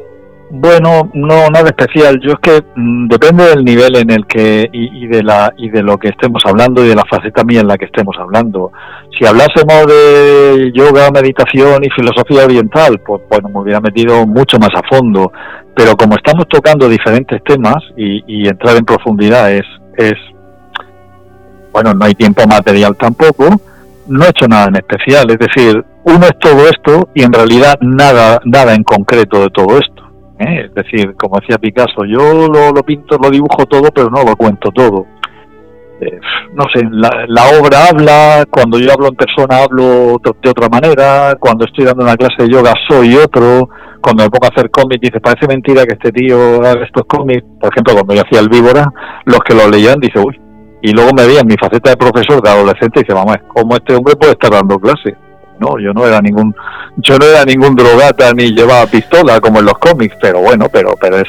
bueno, 0.51 1.11
no 1.15 1.49
nada 1.51 1.69
especial. 1.69 2.19
Yo 2.21 2.33
es 2.33 2.39
que 2.41 2.65
mm, 2.75 3.09
depende 3.09 3.45
del 3.45 3.65
nivel 3.65 3.97
en 3.97 4.11
el 4.11 4.27
que 4.27 4.69
y, 4.73 5.07
de 5.07 5.23
la 5.23 5.53
y 5.57 5.69
de 5.71 5.83
lo 5.83 5.99
que 5.99 6.09
estemos 6.09 6.43
hablando 6.45 6.85
y 6.85 6.89
de 6.89 6.95
la 6.95 7.05
faceta 7.05 7.45
mía 7.45 7.61
en 7.61 7.69
la 7.69 7.77
que 7.77 7.87
estemos 7.87 8.17
hablando. 8.19 8.73
Si 9.19 9.27
hablásemos 9.27 9.87
de 9.87 10.73
yoga, 10.75 11.11
meditación 11.11 11.85
y 11.85 11.91
filosofía 11.91 12.45
oriental, 12.45 13.01
pues 13.05 13.23
bueno, 13.29 13.49
me 13.49 13.61
hubiera 13.61 13.81
metido 13.81 14.27
mucho 14.27 14.59
más 14.59 14.71
a 14.75 14.83
fondo. 14.89 15.33
Pero 15.75 15.97
como 15.97 16.15
estamos 16.17 16.49
tocando 16.49 16.89
diferentes 16.89 17.43
temas 17.45 17.77
y, 17.97 18.23
y 18.27 18.49
entrar 18.49 18.77
en 18.77 18.85
profundidad 18.85 19.53
es 19.53 19.67
es 19.97 20.15
bueno, 21.73 21.93
no 21.95 22.05
hay 22.05 22.15
tiempo 22.15 22.47
material 22.47 22.97
tampoco. 22.97 23.61
No 24.07 24.25
he 24.25 24.31
hecho 24.31 24.49
nada 24.49 24.69
en 24.69 24.77
especial. 24.77 25.31
Es 25.31 25.39
decir, 25.39 25.85
uno 26.05 26.27
es 26.27 26.39
todo 26.39 26.67
esto 26.67 27.11
y 27.15 27.23
en 27.23 27.33
realidad 27.33 27.79
nada, 27.81 28.41
nada 28.45 28.75
en 28.75 28.83
concreto 28.83 29.41
de 29.43 29.51
todo 29.51 29.79
esto. 29.79 29.98
¿Eh? 30.39 30.67
Es 30.67 30.75
decir, 30.75 31.15
como 31.17 31.39
decía 31.41 31.59
Picasso, 31.59 32.05
yo 32.07 32.49
lo, 32.49 32.73
lo, 32.73 32.83
pinto, 32.83 33.19
lo 33.23 33.31
dibujo 33.31 33.67
todo, 33.67 33.91
pero 33.95 34.09
no 34.11 34.25
lo 34.25 34.37
cuento 34.37 34.71
todo. 34.71 35.07
Eh, 36.01 36.21
no 36.55 36.65
sé, 36.73 36.83
la, 36.91 37.27
la, 37.27 37.59
obra 37.61 37.89
habla, 37.91 38.45
cuando 38.49 38.79
yo 38.79 38.93
hablo 38.93 39.09
en 39.09 39.17
persona 39.17 39.65
hablo 39.65 40.21
de 40.41 40.51
otra 40.51 40.69
manera, 40.69 41.35
cuando 41.41 41.65
estoy 41.65 41.85
dando 41.85 42.05
una 42.05 42.17
clase 42.17 42.45
de 42.45 42.51
yoga 42.51 42.73
soy 42.89 43.17
otro, 43.17 43.69
cuando 44.01 44.23
me 44.23 44.31
pongo 44.31 44.47
a 44.47 44.55
hacer 44.55 44.71
cómics 44.71 45.01
dice, 45.01 45.21
parece 45.21 45.49
mentira 45.49 45.85
que 45.85 45.95
este 45.95 46.13
tío 46.13 46.57
haga 46.65 46.85
estos 46.85 47.03
cómics, 47.09 47.43
por 47.61 47.73
ejemplo, 47.73 47.95
cuando 47.95 48.15
yo 48.15 48.23
hacía 48.23 48.39
el 48.39 48.49
víbora, 48.49 48.87
los 49.25 49.41
que 49.41 49.55
lo 49.55 49.69
leían 49.69 49.99
dice, 49.99 50.21
uy, 50.21 50.39
y 50.83 50.93
luego 50.93 51.11
me 51.17 51.27
veían 51.27 51.47
mi 51.47 51.57
faceta 51.61 51.91
de 51.91 51.97
profesor 51.97 52.41
de 52.41 52.51
adolescente 52.51 53.01
y 53.01 53.03
dice, 53.03 53.15
vamos, 53.15 53.37
¿cómo 53.49 53.75
este 53.75 53.97
hombre 53.97 54.15
puede 54.15 54.33
estar 54.33 54.53
dando 54.53 54.79
clase? 54.79 55.17
No, 55.59 55.79
yo 55.79 55.93
no 55.93 56.07
era 56.07 56.21
ningún, 56.21 56.55
yo 56.97 57.19
no 57.19 57.27
era 57.27 57.45
ningún 57.45 57.75
drogata 57.75 58.33
ni 58.33 58.53
llevaba 58.53 58.87
pistola 58.87 59.41
como 59.41 59.61
en 59.61 59.67
los 59.67 59.79
cómics, 59.79 60.17
pero 60.21 60.41
bueno, 60.41 60.69
pero, 60.71 60.95
pero 61.01 61.19
es, 61.19 61.29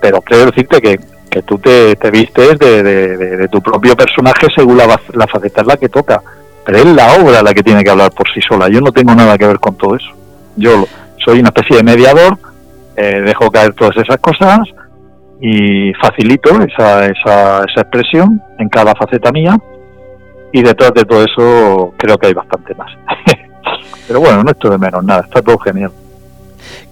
pero 0.00 0.20
quiero 0.22 0.46
decirte 0.46 0.80
que, 0.80 0.98
que 1.30 1.42
tú 1.42 1.58
te, 1.58 1.96
te 1.96 2.10
vistes 2.12 2.58
de, 2.58 3.48
tu 3.50 3.60
propio 3.60 3.96
personaje 3.96 4.46
según 4.54 4.78
la, 4.78 4.86
faceta 5.26 5.62
es 5.62 5.66
la 5.66 5.76
que 5.76 5.88
toca, 5.88 6.22
pero 6.64 6.78
es 6.78 6.86
la 6.86 7.14
obra 7.14 7.42
la 7.42 7.52
que 7.52 7.62
tiene 7.62 7.82
que 7.82 7.90
hablar 7.90 8.12
por 8.12 8.30
sí 8.32 8.40
sola. 8.40 8.68
Yo 8.68 8.80
no 8.80 8.92
tengo 8.92 9.14
nada 9.14 9.36
que 9.36 9.46
ver 9.46 9.58
con 9.58 9.76
todo 9.76 9.96
eso. 9.96 10.10
Yo 10.56 10.86
soy 11.24 11.40
una 11.40 11.48
especie 11.48 11.78
de 11.78 11.82
mediador, 11.82 12.38
eh, 12.96 13.22
dejo 13.24 13.50
caer 13.50 13.72
todas 13.74 13.96
esas 13.96 14.18
cosas 14.18 14.60
y 15.40 15.92
facilito 15.94 16.50
esa, 16.62 17.06
esa, 17.06 17.64
esa 17.64 17.80
expresión 17.80 18.40
en 18.58 18.68
cada 18.68 18.94
faceta 18.94 19.32
mía 19.32 19.58
y 20.52 20.62
detrás 20.62 20.94
de 20.94 21.04
todo 21.04 21.24
eso 21.24 21.94
creo 21.96 22.16
que 22.16 22.28
hay 22.28 22.34
bastante 22.34 22.74
más. 22.76 22.92
Pero 24.06 24.20
bueno, 24.20 24.42
no 24.42 24.50
esto 24.50 24.70
de 24.70 24.78
menos 24.78 25.04
nada, 25.04 25.22
está 25.22 25.42
todo 25.42 25.58
genial. 25.58 25.90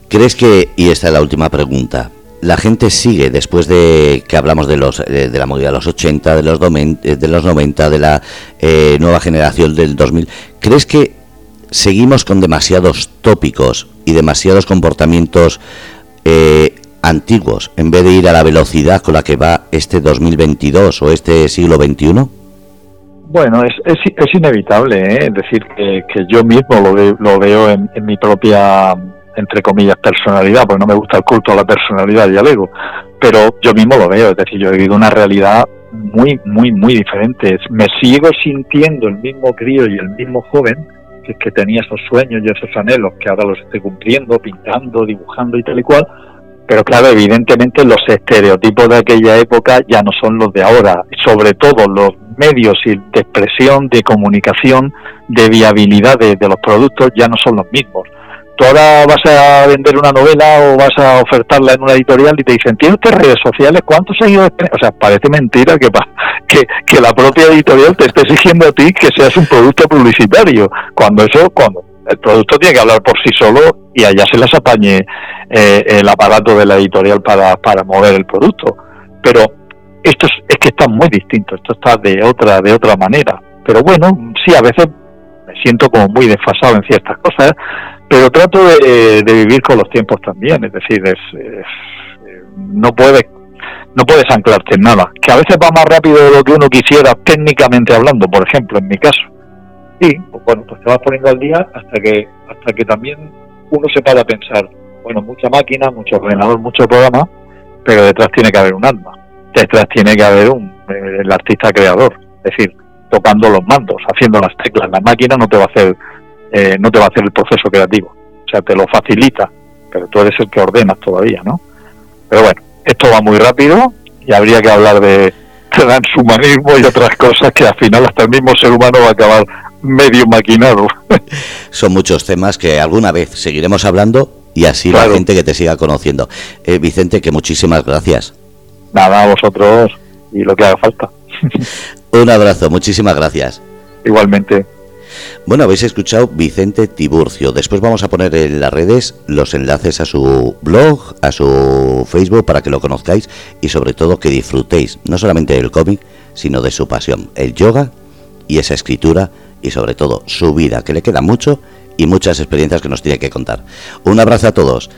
¿Crees 0.08 0.36
que, 0.36 0.70
y 0.76 0.90
esta 0.90 1.08
es 1.08 1.12
la 1.12 1.22
última 1.22 1.48
pregunta, 1.48 2.10
la 2.42 2.56
gente 2.56 2.90
sigue 2.90 3.30
después 3.30 3.68
de 3.68 4.24
que 4.26 4.36
hablamos 4.36 4.66
de 4.66 4.76
los 4.76 4.98
de, 4.98 5.30
la 5.30 5.46
movida 5.46 5.68
de 5.68 5.72
los 5.72 5.86
80, 5.86 6.36
de 6.36 6.42
los, 6.42 6.58
de 6.60 7.28
los 7.28 7.44
90, 7.44 7.88
de 7.88 7.98
la 7.98 8.22
eh, 8.58 8.96
nueva 9.00 9.20
generación 9.20 9.74
del 9.74 9.94
2000, 9.94 10.28
¿crees 10.58 10.84
que 10.84 11.14
seguimos 11.70 12.24
con 12.24 12.40
demasiados 12.40 13.10
tópicos 13.20 13.86
y 14.04 14.12
demasiados 14.12 14.66
comportamientos 14.66 15.60
eh, 16.24 16.74
antiguos 17.00 17.70
en 17.76 17.90
vez 17.90 18.04
de 18.04 18.12
ir 18.12 18.28
a 18.28 18.32
la 18.32 18.42
velocidad 18.42 19.02
con 19.02 19.14
la 19.14 19.22
que 19.22 19.36
va 19.36 19.66
este 19.70 20.00
2022 20.00 21.00
o 21.00 21.12
este 21.12 21.48
siglo 21.48 21.76
XXI? 21.76 22.41
Bueno, 23.32 23.62
es, 23.64 23.72
es, 23.86 23.96
es 24.14 24.34
inevitable, 24.34 25.00
¿eh? 25.00 25.18
es 25.22 25.32
decir, 25.32 25.64
que, 25.74 26.04
yo 26.28 26.44
mismo 26.44 26.68
lo, 26.84 27.16
lo 27.18 27.38
veo 27.38 27.70
en, 27.70 27.88
mi 28.04 28.18
propia, 28.18 28.92
entre 29.34 29.62
comillas, 29.62 29.96
personalidad, 29.96 30.64
porque 30.68 30.80
no 30.80 30.86
me 30.86 30.98
gusta 30.98 31.16
el 31.16 31.24
culto 31.24 31.50
a 31.50 31.54
la 31.56 31.64
personalidad 31.64 32.30
y 32.30 32.36
al 32.36 32.46
ego, 32.46 32.68
pero 33.18 33.38
yo 33.62 33.72
mismo 33.72 33.96
lo 33.96 34.06
veo, 34.06 34.32
es 34.32 34.36
decir, 34.36 34.60
yo 34.60 34.68
he 34.68 34.72
vivido 34.72 34.94
una 34.94 35.08
realidad 35.08 35.64
muy, 35.92 36.38
muy, 36.44 36.72
muy 36.72 36.92
diferente. 36.96 37.56
Me 37.70 37.86
sigo 38.02 38.28
sintiendo 38.44 39.08
el 39.08 39.16
mismo 39.16 39.54
crío 39.54 39.86
y 39.86 39.96
el 39.96 40.10
mismo 40.10 40.42
joven 40.50 40.86
que, 41.24 41.32
que 41.36 41.50
tenía 41.52 41.80
esos 41.80 42.00
sueños 42.10 42.42
y 42.44 42.52
esos 42.52 42.76
anhelos 42.76 43.14
que 43.18 43.30
ahora 43.30 43.48
los 43.48 43.58
estoy 43.60 43.80
cumpliendo, 43.80 44.38
pintando, 44.40 45.06
dibujando 45.06 45.56
y 45.56 45.62
tal 45.62 45.78
y 45.78 45.82
cual, 45.82 46.06
pero 46.66 46.84
claro, 46.84 47.08
evidentemente 47.08 47.84
los 47.84 47.96
estereotipos 48.06 48.88
de 48.88 48.96
aquella 48.96 49.38
época 49.38 49.80
ya 49.88 50.02
no 50.02 50.10
son 50.20 50.36
los 50.36 50.52
de 50.52 50.62
ahora, 50.62 51.02
sobre 51.24 51.52
todo 51.52 51.86
los 51.86 52.10
medios 52.36 52.78
de 52.84 53.20
expresión, 53.20 53.88
de 53.88 54.02
comunicación, 54.02 54.92
de 55.28 55.48
viabilidad 55.48 56.18
de, 56.18 56.36
los 56.40 56.56
productos 56.62 57.10
ya 57.16 57.26
no 57.28 57.36
son 57.42 57.56
los 57.56 57.66
mismos. 57.72 58.04
Tú 58.56 58.66
ahora 58.66 59.06
vas 59.06 59.24
a 59.24 59.66
vender 59.66 59.96
una 59.96 60.12
novela 60.12 60.44
o 60.60 60.76
vas 60.76 60.92
a 60.98 61.22
ofertarla 61.22 61.72
en 61.72 61.82
una 61.82 61.94
editorial 61.94 62.34
y 62.38 62.44
te 62.44 62.52
dicen, 62.52 62.76
¿tiene 62.76 62.94
usted 62.94 63.12
redes 63.12 63.38
sociales? 63.42 63.80
¿Cuántos 63.84 64.16
seguidores 64.18 64.52
O 64.72 64.78
sea, 64.78 64.92
parece 64.92 65.28
mentira 65.30 65.78
que, 65.78 65.88
que, 66.46 66.60
que 66.86 67.00
la 67.00 67.12
propia 67.12 67.46
editorial 67.46 67.96
te 67.96 68.06
esté 68.06 68.22
exigiendo 68.22 68.68
a 68.68 68.72
ti 68.72 68.92
que 68.92 69.08
seas 69.16 69.36
un 69.36 69.46
producto 69.46 69.88
publicitario, 69.88 70.70
cuando 70.94 71.24
eso, 71.24 71.48
cuando 71.50 71.82
el 72.08 72.18
producto 72.18 72.58
tiene 72.58 72.74
que 72.74 72.80
hablar 72.80 73.02
por 73.02 73.14
sí 73.24 73.30
solo 73.38 73.90
y 73.94 74.04
allá 74.04 74.24
se 74.30 74.38
les 74.38 74.52
apañe 74.54 75.00
eh, 75.50 75.84
el 75.86 76.08
aparato 76.08 76.56
de 76.58 76.66
la 76.66 76.76
editorial 76.76 77.22
para, 77.22 77.56
para 77.56 77.84
mover 77.84 78.14
el 78.14 78.26
producto. 78.26 78.76
Pero 79.22 79.44
esto 80.02 80.26
es, 80.48 80.56
que 80.58 80.68
está 80.68 80.88
muy 80.88 81.08
distinto, 81.08 81.54
esto 81.56 81.74
está 81.74 81.96
de 81.96 82.22
otra, 82.24 82.60
de 82.60 82.72
otra 82.72 82.96
manera. 82.96 83.40
Pero 83.64 83.80
bueno, 83.82 84.32
sí, 84.44 84.54
a 84.54 84.60
veces 84.60 84.86
me 85.46 85.54
siento 85.62 85.88
como 85.88 86.08
muy 86.08 86.26
desfasado 86.26 86.76
en 86.76 86.82
ciertas 86.82 87.18
cosas, 87.18 87.52
pero 88.08 88.30
trato 88.30 88.58
de, 88.64 89.22
de 89.22 89.32
vivir 89.32 89.62
con 89.62 89.78
los 89.78 89.88
tiempos 89.90 90.20
también, 90.20 90.64
es 90.64 90.72
decir, 90.72 91.02
es, 91.04 91.18
no 92.56 92.90
puedes 92.92 93.24
no 93.94 94.04
puedes 94.04 94.24
anclarte 94.30 94.74
en 94.76 94.82
nada. 94.82 95.10
Que 95.20 95.32
a 95.32 95.36
veces 95.36 95.56
va 95.62 95.68
más 95.70 95.84
rápido 95.84 96.16
de 96.16 96.36
lo 96.36 96.42
que 96.42 96.52
uno 96.52 96.68
quisiera 96.68 97.12
técnicamente 97.24 97.94
hablando, 97.94 98.26
por 98.26 98.46
ejemplo, 98.48 98.78
en 98.78 98.88
mi 98.88 98.96
caso. 98.96 99.20
Sí, 100.00 100.10
pues 100.30 100.44
bueno, 100.44 100.64
pues 100.66 100.80
te 100.80 100.86
vas 100.86 100.98
poniendo 100.98 101.30
al 101.30 101.38
día 101.38 101.66
hasta 101.74 102.00
que 102.02 102.26
hasta 102.48 102.72
que 102.72 102.84
también 102.84 103.18
uno 103.70 103.88
se 103.94 104.02
para 104.02 104.20
a 104.20 104.24
pensar, 104.24 104.68
bueno, 105.02 105.22
mucha 105.22 105.48
máquina, 105.48 105.90
mucho 105.90 106.16
ordenador, 106.16 106.58
mucho 106.58 106.86
programa, 106.86 107.28
pero 107.84 108.04
detrás 108.04 108.28
tiene 108.34 108.50
que 108.50 108.58
haber 108.58 108.74
un 108.74 108.84
alma. 108.84 109.12
Detrás 109.54 109.86
tiene 109.92 110.14
que 110.14 110.24
haber 110.24 110.50
un 110.50 110.72
el 110.88 111.30
artista 111.30 111.72
creador, 111.72 112.18
es 112.44 112.56
decir, 112.56 112.76
tocando 113.10 113.48
los 113.48 113.64
mandos, 113.64 113.96
haciendo 114.12 114.40
las 114.40 114.54
teclas. 114.56 114.90
La 114.90 115.00
máquina 115.00 115.36
no 115.36 115.48
te 115.48 115.56
va 115.56 115.64
a 115.64 115.66
hacer 115.66 115.96
eh, 116.52 116.76
no 116.78 116.90
te 116.90 116.98
va 116.98 117.06
a 117.06 117.08
hacer 117.08 117.24
el 117.24 117.32
proceso 117.32 117.70
creativo, 117.70 118.08
o 118.08 118.50
sea, 118.50 118.60
te 118.60 118.76
lo 118.76 118.86
facilita, 118.86 119.50
pero 119.90 120.06
tú 120.08 120.20
eres 120.20 120.38
el 120.38 120.50
que 120.50 120.60
ordenas 120.60 120.98
todavía, 121.00 121.40
¿no? 121.42 121.58
Pero 122.28 122.42
bueno, 122.42 122.60
esto 122.84 123.08
va 123.10 123.22
muy 123.22 123.38
rápido 123.38 123.94
y 124.26 124.34
habría 124.34 124.60
que 124.60 124.70
hablar 124.70 125.00
de 125.00 125.32
transhumanismo 125.70 126.78
y 126.78 126.84
otras 126.84 127.16
cosas 127.16 127.52
que 127.52 127.66
al 127.66 127.74
final 127.76 128.04
hasta 128.04 128.24
el 128.24 128.28
mismo 128.28 128.52
ser 128.60 128.70
humano 128.70 128.98
va 129.00 129.08
a 129.08 129.12
acabar 129.12 129.46
medio 129.80 130.26
maquinado. 130.26 130.86
Son 131.70 131.90
muchos 131.92 132.26
temas 132.26 132.58
que 132.58 132.78
alguna 132.78 133.12
vez 133.12 133.30
seguiremos 133.30 133.86
hablando 133.86 134.42
y 134.54 134.66
así 134.66 134.92
la 134.92 135.08
gente 135.08 135.34
que 135.34 135.42
te 135.42 135.54
siga 135.54 135.78
conociendo. 135.78 136.28
Eh, 136.64 136.78
Vicente, 136.78 137.22
que 137.22 137.30
muchísimas 137.30 137.82
gracias. 137.82 138.34
Nada, 138.92 139.24
a 139.24 139.26
vosotros 139.28 139.92
y 140.32 140.42
lo 140.42 140.54
que 140.56 140.64
haga 140.64 140.76
falta. 140.76 141.10
Un 142.12 142.30
abrazo, 142.30 142.70
muchísimas 142.70 143.16
gracias. 143.16 143.60
Igualmente. 144.04 144.66
Bueno, 145.46 145.64
habéis 145.64 145.82
escuchado 145.82 146.28
Vicente 146.28 146.86
Tiburcio. 146.86 147.52
Después 147.52 147.80
vamos 147.80 148.02
a 148.02 148.08
poner 148.08 148.34
en 148.34 148.60
las 148.60 148.72
redes 148.72 149.14
los 149.26 149.54
enlaces 149.54 150.00
a 150.00 150.06
su 150.06 150.56
blog, 150.62 151.14
a 151.20 151.32
su 151.32 152.06
Facebook, 152.08 152.44
para 152.44 152.62
que 152.62 152.70
lo 152.70 152.80
conozcáis 152.80 153.28
y 153.60 153.68
sobre 153.68 153.92
todo 153.92 154.18
que 154.18 154.30
disfrutéis 154.30 154.98
no 155.04 155.18
solamente 155.18 155.54
del 155.54 155.70
cómic, 155.70 156.00
sino 156.34 156.62
de 156.62 156.70
su 156.70 156.88
pasión, 156.88 157.30
el 157.34 157.54
yoga 157.54 157.90
y 158.48 158.58
esa 158.58 158.74
escritura 158.74 159.30
y 159.60 159.70
sobre 159.70 159.94
todo 159.94 160.22
su 160.26 160.54
vida, 160.54 160.82
que 160.82 160.92
le 160.92 161.02
queda 161.02 161.20
mucho 161.20 161.60
y 161.96 162.06
muchas 162.06 162.40
experiencias 162.40 162.80
que 162.80 162.88
nos 162.88 163.02
tiene 163.02 163.18
que 163.18 163.30
contar. 163.30 163.64
Un 164.04 164.18
abrazo 164.18 164.48
a 164.48 164.52
todos. 164.52 164.90